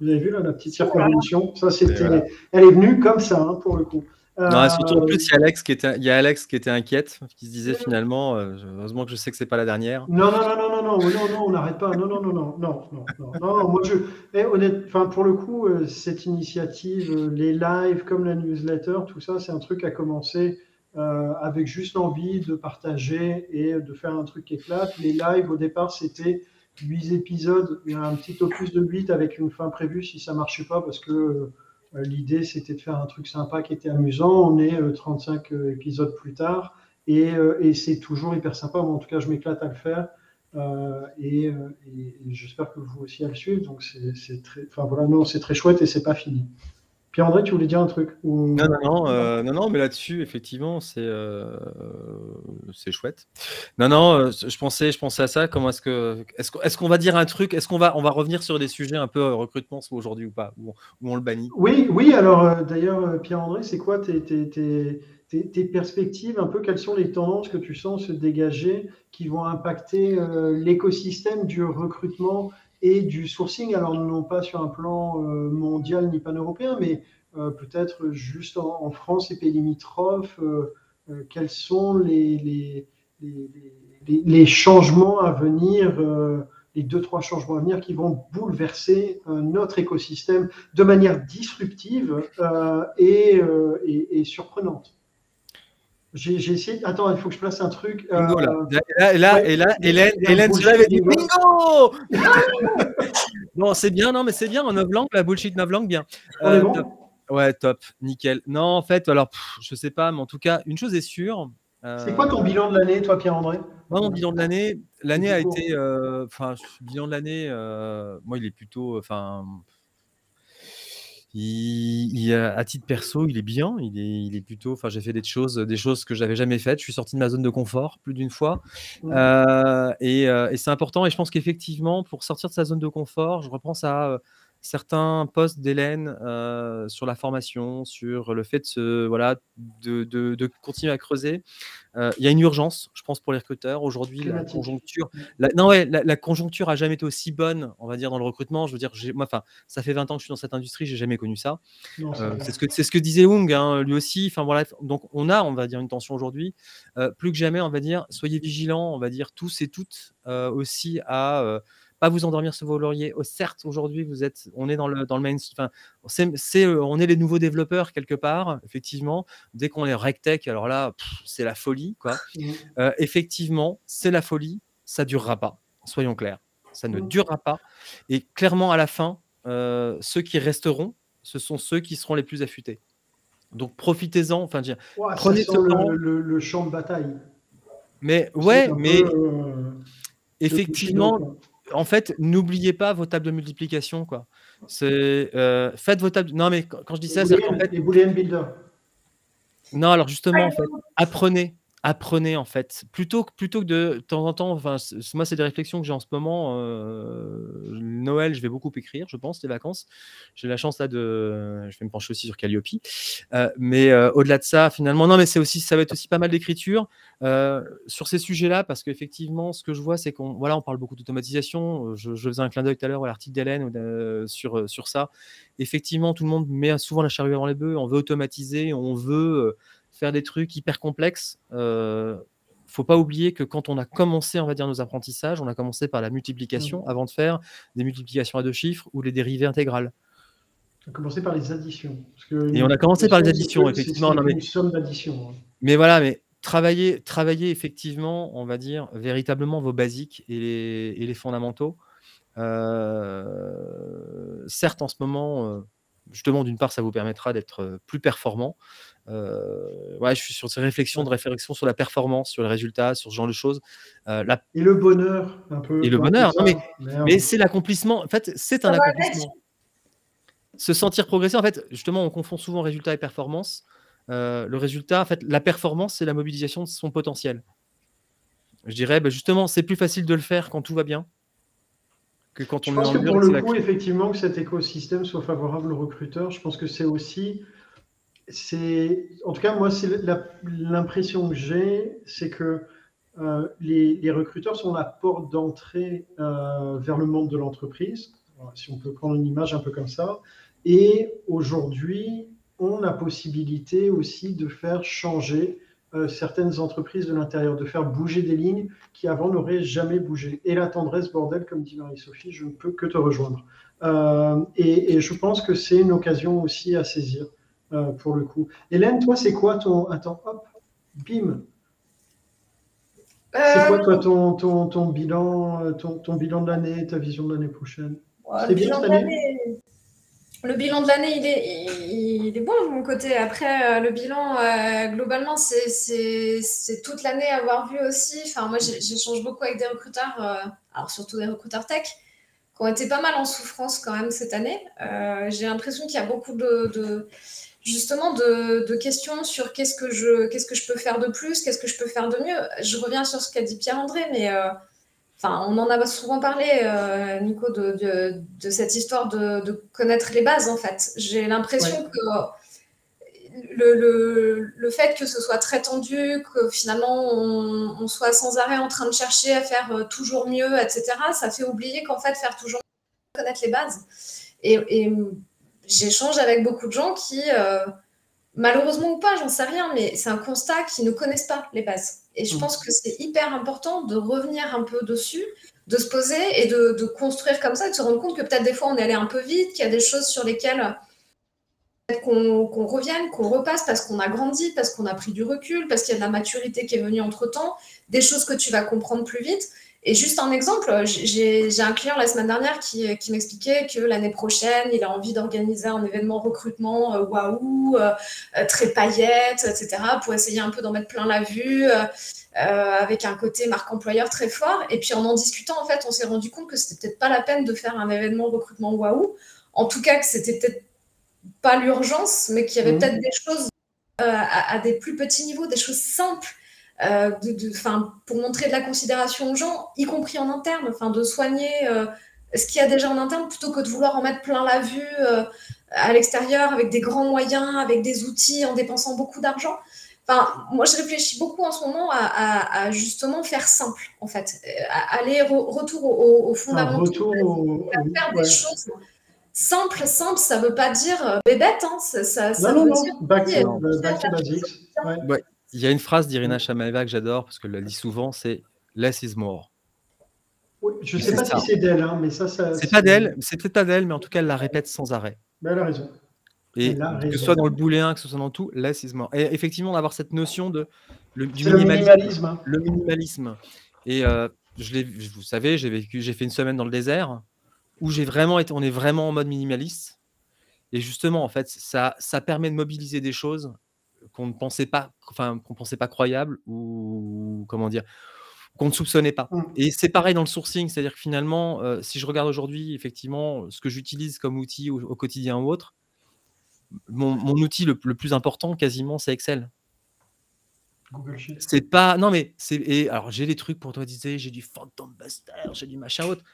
[0.00, 2.24] Vous avez vu là, la petite circonvolution Ça, c'était.
[2.52, 4.04] Elle est venue comme ça, hein, pour le coup.
[4.38, 6.54] Non, surtout en plus, il y, a Alex qui était, il y a Alex qui
[6.54, 9.64] était inquiète, qui se disait finalement, euh, heureusement que je sais que c'est pas la
[9.64, 10.06] dernière.
[10.08, 11.90] Non, non, non, non, non, non, non, non on n'arrête pas.
[11.90, 13.94] Non, non, non, non, non, non, non, non, moi je,
[14.34, 18.98] eh, honnête, enfin pour le coup, euh, cette initiative, euh, les lives comme la newsletter,
[19.08, 20.60] tout ça, c'est un truc à commencer
[20.94, 24.98] avec juste l'envie de partager et de faire un truc qui éclate.
[24.98, 26.42] Les lives au départ, c'était
[26.82, 30.80] 8 épisodes, un petit opus de 8 avec une fin prévue si ça marchait pas
[30.82, 31.52] parce que
[31.94, 34.52] euh, l'idée, c'était de faire un truc sympa qui était amusant.
[34.52, 36.76] On est 35 euh, euh, épisodes plus tard
[37.06, 37.32] et,
[37.74, 38.78] c'est toujours hyper sympa.
[38.78, 40.08] En tout cas, je m'éclate à le faire.
[41.18, 41.50] et,
[42.28, 43.62] j'espère que vous aussi à le suivre.
[43.62, 45.08] Donc c'est très, enfin voilà,
[45.40, 46.44] très chouette et c'est pas fini.
[47.18, 50.78] Pierre-André, tu voulais dire un truc Non, non, non, euh, non, non, mais là-dessus, effectivement,
[50.78, 51.58] c'est euh,
[52.72, 53.26] c'est chouette.
[53.76, 55.48] Non, non, euh, je pensais, je pensais à ça.
[55.48, 58.44] Comment est-ce que est-ce qu'on va dire un truc Est-ce qu'on va on va revenir
[58.44, 61.50] sur des sujets un peu recrutement aujourd'hui ou pas où on, le bannit?
[61.56, 62.14] Oui, oui.
[62.14, 67.10] Alors d'ailleurs, Pierre-André, c'est quoi tes, tes, tes, tes, perspectives Un peu quelles sont les
[67.10, 70.16] tendances que tu sens se dégager qui vont impacter
[70.52, 72.52] l'écosystème du recrutement
[72.82, 77.02] et du sourcing, alors non pas sur un plan euh, mondial ni pan-européen, mais
[77.36, 80.74] euh, peut-être juste en, France et pays limitrophes, euh,
[81.30, 82.86] quels sont les,
[83.20, 85.98] les, les, changements à venir,
[86.74, 92.22] les deux, trois changements à venir qui vont bouleverser notre écosystème de manière disruptive
[92.98, 93.40] et,
[94.10, 94.97] et surprenante.
[96.14, 96.84] J'ai essayé.
[96.84, 98.08] Attends, il faut que je place un truc.
[98.10, 98.50] Bingo, là.
[98.50, 101.94] Euh, et là, et là, Hélène, Hélène se lève dit Bingo
[103.56, 106.04] Non, c'est bien, non, mais c'est bien en novlangue, la bullshit novlangue, bien.
[106.42, 106.92] Euh, bon
[107.28, 108.40] Ouais, top, nickel.
[108.46, 109.28] Non, en fait, alors,
[109.60, 111.50] je sais pas, mais en tout cas, une chose est sûre.
[111.84, 113.60] Euh, c'est quoi ton bilan de l'année, toi, Pierre-André?
[113.90, 115.76] Moi, mon bilan de l'année, l'année a été.
[116.24, 117.48] Enfin, bilan de l'année,
[118.24, 118.96] moi, il est plutôt.
[118.96, 119.44] Enfin
[121.34, 123.76] il, à titre perso, il est bien.
[123.80, 124.72] Il est, il est plutôt.
[124.72, 126.78] Enfin, j'ai fait des choses, des choses que j'avais jamais faites.
[126.78, 128.62] Je suis sorti de ma zone de confort plus d'une fois,
[129.04, 131.04] euh, et, euh, et c'est important.
[131.06, 134.18] Et je pense qu'effectivement, pour sortir de sa zone de confort, je repense à
[134.60, 140.92] certains posts d'Hélène euh, sur la formation, sur le fait de, voilà, de, de, continuer
[140.92, 141.42] à creuser.
[141.96, 143.82] Euh, il y a une urgence, je pense, pour les recruteurs.
[143.82, 147.96] Aujourd'hui, la conjoncture, la, non, ouais, la, conjoncture a jamais été aussi bonne, on va
[147.96, 148.66] dire, dans le recrutement.
[148.66, 150.86] Je veux dire, moi, enfin, ça fait 20 ans que je suis dans cette industrie,
[150.86, 151.60] j'ai jamais connu ça.
[152.00, 154.28] Euh, c'est ce que c'est ce que disait Hung, hein, lui aussi.
[154.30, 156.54] Enfin voilà, donc on a, on va dire, une tension aujourd'hui.
[157.16, 161.00] plus que jamais, on va dire, soyez vigilants, on va dire tous et toutes aussi
[161.06, 161.60] à
[161.98, 163.12] pas vous endormir sur vos lauriers.
[163.16, 165.70] Oh, certes, aujourd'hui, vous êtes, on est dans le, dans le main, enfin,
[166.06, 169.26] c'est, euh, on est les nouveaux développeurs quelque part, effectivement.
[169.54, 170.94] Dès qu'on est RegTech, alors là,
[171.24, 172.16] c'est la folie, quoi.
[172.38, 172.52] Mmh.
[172.78, 174.60] Euh, effectivement, c'est la folie.
[174.84, 175.60] Ça durera pas.
[175.86, 176.38] Soyons clairs,
[176.72, 177.08] ça ne mmh.
[177.08, 177.58] durera pas.
[178.08, 182.22] Et clairement, à la fin, euh, ceux qui resteront, ce sont ceux qui seront les
[182.22, 182.80] plus affûtés.
[183.52, 184.76] Donc profitez-en, enfin dire,
[185.16, 187.16] prenez ce le, le, champ de bataille.
[188.02, 189.02] Mais ouais, mais
[190.40, 191.36] effectivement,
[191.72, 194.04] en fait, n'oubliez pas vos tables de multiplication.
[194.04, 194.26] Quoi.
[194.66, 196.30] C'est, euh, faites vos tables.
[196.32, 197.72] Non, mais quand, je dis ça, c'est en fait.
[197.72, 198.42] Les Boolean Builder.
[199.72, 200.62] Non, alors justement, en fait,
[200.96, 202.84] apprenez apprenez en fait.
[202.92, 204.76] Plutôt, plutôt que de, de temps en temps, enfin,
[205.14, 206.58] moi, c'est des réflexions que j'ai en ce moment.
[206.58, 209.86] Euh, Noël, je vais beaucoup écrire, je pense, les vacances.
[210.34, 211.68] J'ai la chance là de.
[211.70, 212.66] Je vais me pencher aussi sur Calliope.
[213.32, 216.08] Euh, mais euh, au-delà de ça, finalement, non, mais c'est aussi, ça va être aussi
[216.08, 216.88] pas mal d'écriture
[217.86, 220.96] sur ces sujets-là, parce qu'effectivement, ce que je vois, c'est qu'on voilà, on parle beaucoup
[220.96, 221.96] d'automatisation.
[221.96, 225.10] Je, je, faisais un clin d'œil tout à l'heure à l'article d'Hélène sur, sur ça.
[225.58, 227.76] Effectivement, tout le monde met souvent la charrue avant les bœufs.
[227.76, 229.56] On veut automatiser, on veut
[229.98, 231.38] faire des trucs hyper complexes.
[231.52, 232.18] Euh,
[232.66, 235.54] faut pas oublier que quand on a commencé, on va dire, nos apprentissages, on a
[235.54, 236.88] commencé par la multiplication mmh.
[236.88, 237.40] avant de faire
[237.76, 239.92] des multiplications à deux chiffres ou les dérivées intégrales.
[240.86, 241.98] On a commencé par les additions.
[242.52, 244.14] Et on a commencé par les additions, effectivement.
[244.22, 244.32] mais...
[244.32, 245.30] Une somme d'additions.
[245.30, 245.34] Hein.
[245.60, 251.06] Mais voilà, mais travailler, travailler effectivement, on va dire, véritablement vos basiques et les, et
[251.06, 251.76] les fondamentaux.
[252.38, 253.24] Euh,
[254.46, 255.60] certes, en ce moment, euh,
[256.12, 258.56] justement, d'une part, ça vous permettra d'être euh, plus performant.
[259.08, 262.94] Euh, ouais, je suis sur ces réflexions de réflexion sur la performance, sur les résultats,
[262.94, 263.60] sur ce genre de choses.
[264.08, 265.84] Euh, Et le bonheur, un peu.
[265.84, 266.56] Et le bonheur, non, mais,
[267.06, 268.04] mais c'est l'accomplissement.
[268.04, 269.34] En fait, c'est un accomplissement.
[270.56, 273.64] Se sentir progresser, en fait, justement, on confond souvent résultat et performance.
[274.08, 277.42] le résultat, en fait, la performance, c'est la mobilisation de son potentiel.
[278.64, 281.06] Je dirais, bah, justement, c'est plus facile de le faire quand tout va bien
[282.44, 285.78] quand on je pense que pour le coup, effectivement, que cet écosystème soit favorable aux
[285.78, 287.42] recruteurs, je pense que c'est aussi,
[288.28, 289.90] c'est, en tout cas, moi, c'est
[290.44, 292.62] l'impression que j'ai, c'est que
[293.18, 298.12] euh, les, recruteurs sont la porte d'entrée euh, vers le monde de l'entreprise,
[298.54, 300.20] si on peut prendre une image un peu comme ça.
[300.64, 302.28] Et aujourd'hui,
[302.58, 305.58] on a la possibilité aussi de faire changer
[306.08, 310.40] certaines entreprises de l'intérieur, de faire bouger des lignes qui avant n'auraient jamais bougé.
[310.44, 313.44] Et la tendresse, bordel, comme dit Marie-Sophie, je ne peux que te rejoindre.
[313.82, 317.26] Euh, et, je pense que c'est une occasion aussi à saisir
[317.72, 318.48] euh, pour le coup.
[318.70, 319.86] Hélène, toi, c'est quoi ton...
[319.86, 320.44] Attends, hop,
[321.08, 321.42] bim.
[323.32, 327.34] C'est quoi toi ton, ton, ton bilan, ton, ton bilan de l'année, ta vision de
[327.34, 327.96] l'année prochaine?
[328.46, 329.60] C'est bien cette année?
[330.44, 333.16] Le bilan de l'année, il est, bon de mon côté.
[333.16, 336.40] Après, euh, le bilan, euh, globalement, c'est
[336.84, 338.20] toute l'année avoir vu aussi.
[338.24, 342.68] Enfin, moi, j'échange beaucoup avec des recruteurs, euh, alors surtout des recruteurs tech, qui ont
[342.68, 344.64] été pas mal en souffrance quand même cette année.
[345.28, 347.08] J'ai l'impression qu'il y a beaucoup de,
[347.60, 351.58] justement de, questions sur qu'est-ce que je qu'est-ce que je peux faire de plus, qu'est-ce
[351.58, 352.38] que je peux faire de mieux.
[352.62, 354.30] Je reviens sur ce qu'a dit Pierre-André, mais
[355.20, 360.48] Enfin, on en a souvent parlé, euh, Nico, de, cette histoire de, connaître les bases,
[360.48, 360.92] en fait.
[360.96, 361.98] J'ai l'impression que
[363.50, 368.86] le, fait que ce soit très tendu, que finalement on, soit sans arrêt en train
[368.86, 372.60] de chercher à faire euh, toujours mieux, etc., ça fait oublier qu'en fait, faire toujours
[372.60, 373.86] mieux, connaître les bases.
[374.42, 374.92] Et,
[375.66, 377.66] j'échange avec beaucoup de gens qui, euh,
[378.34, 381.62] malheureusement ou pas, j'en sais rien, mais c'est un constat qui ne connaissent pas les
[381.62, 382.04] bases.
[382.18, 382.40] Et je mm.
[382.40, 385.24] pense que c'est hyper important de revenir un peu dessus,
[385.68, 388.52] de se poser et de, construire comme ça, de se rendre compte que peut-être des
[388.52, 390.76] fois on est allé un peu vite, qu'il y a des choses sur lesquelles
[392.04, 395.84] qu'on revienne, qu'on repasse parce qu'on a grandi, parce qu'on a pris du recul, parce
[395.84, 397.56] qu'il y a de la maturité qui est venue entre-temps,
[397.88, 399.48] des choses que tu vas comprendre plus vite.
[399.84, 404.10] Et juste un exemple, j'ai un client la semaine dernière qui, qui m'expliquait que l'année
[404.10, 407.92] prochaine, il a envie d'organiser un événement recrutement euh, waouh, euh,
[408.36, 411.68] euh, très paillettes, etc., pour essayer un peu d'en mettre plein la vue,
[412.34, 414.62] avec un côté marque employeur très fort.
[414.70, 417.08] Et puis en en discutant, en fait, on s'est rendu compte que c'était peut-être pas
[417.08, 419.16] la peine de faire un événement recrutement waouh.
[419.52, 420.64] En tout cas, que c'était peut-être
[421.40, 422.78] pas l'urgence, mais qu'il y avait mmh.
[422.78, 423.48] peut-être des choses
[423.98, 426.28] à, à, des plus petits niveaux, des choses simples
[426.84, 427.52] euh, de,
[428.06, 431.86] pour montrer de la considération aux gens, y compris en interne, enfin, de soigner euh,
[432.34, 434.60] ce qu'il y a déjà en interne plutôt que de vouloir en mettre plein la
[434.60, 435.24] vue euh,
[435.72, 439.56] à l'extérieur avec des grands moyens, avec des outils, en dépensant beaucoup d'argent.
[440.06, 445.00] Enfin, moi, je réfléchis beaucoup en ce moment à, justement faire simple, en fait, à
[445.00, 447.12] aller retour au, au fondamentaux,
[447.94, 448.70] faire des choses
[449.34, 449.86] simples.
[449.86, 453.26] Simple, ça ne veut pas dire bébête, hein, ça, ça, non, veut non, dire back,
[453.26, 454.70] to, back to basics.
[454.84, 455.22] Ouais.
[455.52, 458.42] Il y a une phrase d'Irina Shamaeva que j'adore parce qu'elle la dit souvent, c'est
[458.74, 459.52] less is more.
[460.60, 463.14] Oui, je ne sais pas si c'est d'elle, hein, mais ça, ça c'est pas d'elle,
[463.20, 465.18] c'est peut-être pas d'elle, mais en tout cas, elle la répète sans arrêt.
[465.40, 465.90] Mais elle a raison.
[466.56, 469.08] Et que ce soit dans le bouléen, que ce soit dans tout, less is more.
[469.12, 470.66] Et effectivement, d'avoir cette notion de
[471.14, 472.24] le, du minimalisme.
[472.24, 472.40] Hein.
[472.44, 473.36] Le minimalisme.
[473.86, 474.84] Et euh, je
[475.14, 477.22] vous savez, j'ai vécu, j'ai fait une semaine dans le désert
[477.80, 480.00] où j'ai vraiment été, on est vraiment en mode minimaliste.
[480.72, 483.52] Et justement, en fait, ça, ça permet de mobiliser des choses
[484.12, 487.82] qu'on ne pensait pas, enfin, qu'on pensait pas croyables ou comment dire,
[488.58, 489.28] qu'on ne soupçonnait pas.
[489.30, 489.42] Mmh.
[489.56, 493.50] Et c'est pareil dans le sourcing, c'est-à-dire que finalement, euh, si je regarde aujourd'hui, effectivement,
[493.50, 495.74] ce que j'utilise comme outil au, quotidien ou autre,
[496.88, 499.48] mon, outil le, plus important, quasiment, c'est Excel.
[500.92, 501.36] Google Sheet.
[501.40, 501.98] C'est pas.
[501.98, 502.56] Non, mais c'est.
[502.56, 506.06] Et alors, j'ai des trucs pour toi, disais, j'ai du Phantom Buster, j'ai du machin
[506.06, 506.24] autre.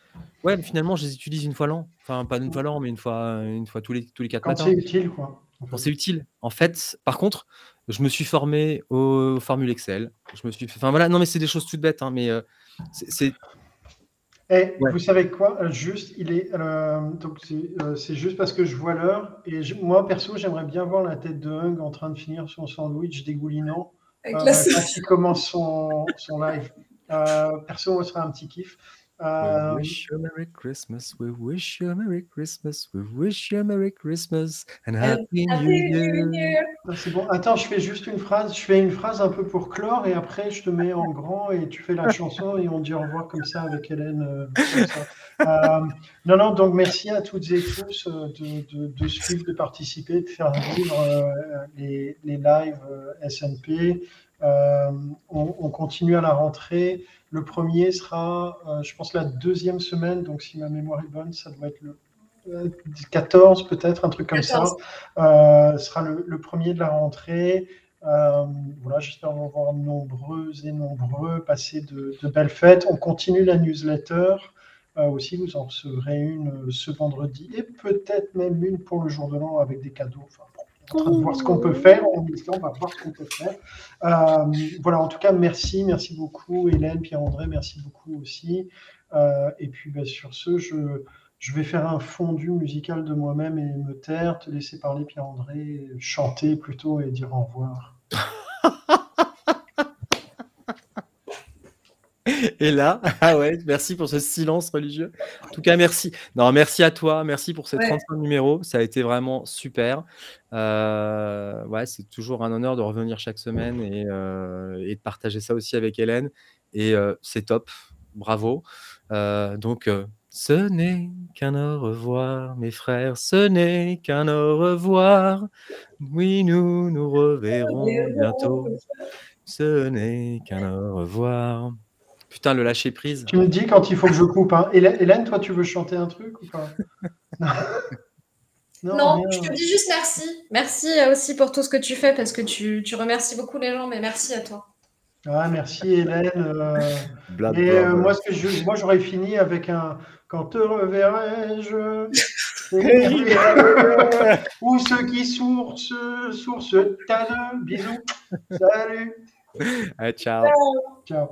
[0.45, 1.89] Ouais, mais finalement, je les utilise une fois l'an.
[2.03, 4.45] Enfin, pas une fois l'an, mais une fois, une fois tous les, tous les quatre
[4.45, 5.45] Quand c'est utile, quoi.
[5.71, 6.27] Quand c'est utile.
[6.41, 7.47] En fait, par contre,
[7.89, 10.11] je me suis formé aux formules Excel.
[10.35, 10.67] Je me suis.
[10.67, 12.41] Enfin, voilà, non, mais c'est des choses toutes bêtes, hein, mais euh,
[12.93, 13.33] c'est.
[14.51, 15.61] Et eh, vous savez quoi?
[15.63, 17.39] Euh, Juste, il est euh, donc
[17.97, 21.41] c'est juste parce que je vois l'heure et moi perso j'aimerais bien voir la tête
[21.41, 23.93] de Hung en train de finir son sandwich dégoulinant
[24.23, 26.71] quand il commence son, son live.
[27.67, 28.77] perso, moi, ce sera un petit kiff.
[29.21, 33.53] We um, wish you a Merry Christmas, we wish you a Merry Christmas, we wish
[33.53, 36.65] you a Merry Christmas and Happy, New Year.
[36.97, 37.25] C'est bon.
[37.29, 38.57] Attends, je fais juste une phrase.
[38.57, 41.53] Je fais une phrase un peu pour clore et après je te mets en grand
[41.53, 44.21] et tu fais la chanson et on dit au revoir comme ça avec Hélène.
[44.23, 44.47] Euh,
[45.47, 45.81] euh,
[46.27, 50.23] non, non, donc merci à toutes et tous euh, de, de, de suivre, de participer,
[50.23, 50.97] de faire vivre
[51.77, 52.81] les, les lives
[54.45, 55.17] SNP.
[55.31, 57.05] On, on, continue à la rentrée.
[57.35, 60.23] Le premier sera, euh, je pense, la deuxième semaine.
[60.23, 61.99] Donc, si ma mémoire est bonne, ça doit être le
[63.11, 64.65] 14 euh, peut-être, un truc comme ça.
[65.19, 67.67] Euh, sera le, premier de la rentrée.
[68.03, 72.87] voilà, j'espère vous voir nombreux et nombreux, passer de, belles fêtes.
[72.89, 74.37] On continue la newsletter.
[74.97, 79.39] aussi, vous en recevrez une ce vendredi et peut-être même une pour le jour de
[79.39, 80.23] l'an avec des cadeaux.
[80.25, 80.45] Enfin,
[80.93, 82.03] en train de voir ce qu'on peut faire.
[82.13, 82.23] On,
[82.59, 83.55] va voir ce qu'on peut faire.
[84.05, 88.69] Euh, voilà, en tout cas, merci, merci beaucoup, Hélène, Pierre-André, merci beaucoup aussi.
[89.15, 91.05] Euh, et puis, bah, sur ce, je,
[91.39, 95.89] je vais faire un fondu musical de moi-même et me taire, te laisser parler, Pierre-André,
[95.99, 97.99] chanter plutôt et dire au revoir.
[102.61, 105.13] Et là, ah ouais, merci pour ce silence religieux.
[105.43, 106.13] En tout cas, merci.
[106.37, 108.63] Non, merci à toi, merci pour ces 35 numéros.
[108.63, 110.05] Ça a été vraiment super.
[110.53, 115.41] Euh, ouais, c'est toujours un honneur de revenir chaque semaine et, euh, et de partager
[115.41, 116.31] ça aussi avec Hélène.
[116.73, 117.71] Et euh, c'est top.
[118.15, 118.63] Bravo.
[119.11, 119.89] donc,
[120.31, 123.17] ce n'est qu'un au revoir, mes frères.
[123.17, 125.47] Ce n'est qu'un au revoir.
[126.13, 128.69] Oui, nous nous reverrons bientôt.
[129.45, 131.73] Ce n'est qu'un au revoir.
[132.35, 133.25] Putain, le lâcher prise.
[133.27, 134.53] Tu me dis quand il faut que je coupe.
[134.53, 134.69] Hein.
[134.73, 136.69] Hélène, toi, tu veux chanter un truc ou pas?
[138.83, 140.29] Non, je te dis juste merci.
[140.51, 143.87] Merci aussi pour tout ce que tu fais parce que tu, remercies beaucoup les gens,
[143.87, 144.67] mais merci à toi.
[145.29, 146.33] Ah, merci Hélène.
[146.37, 146.81] Euh,
[147.55, 152.09] et euh, moi, ce moi, j'aurais fini avec un Quand te reverrai-je?
[154.61, 156.97] Ou ceux qui sourcent, sourcent,
[157.63, 158.03] bisous.
[158.51, 159.15] Salut.
[160.17, 160.45] ciao.
[161.07, 161.29] Ciao.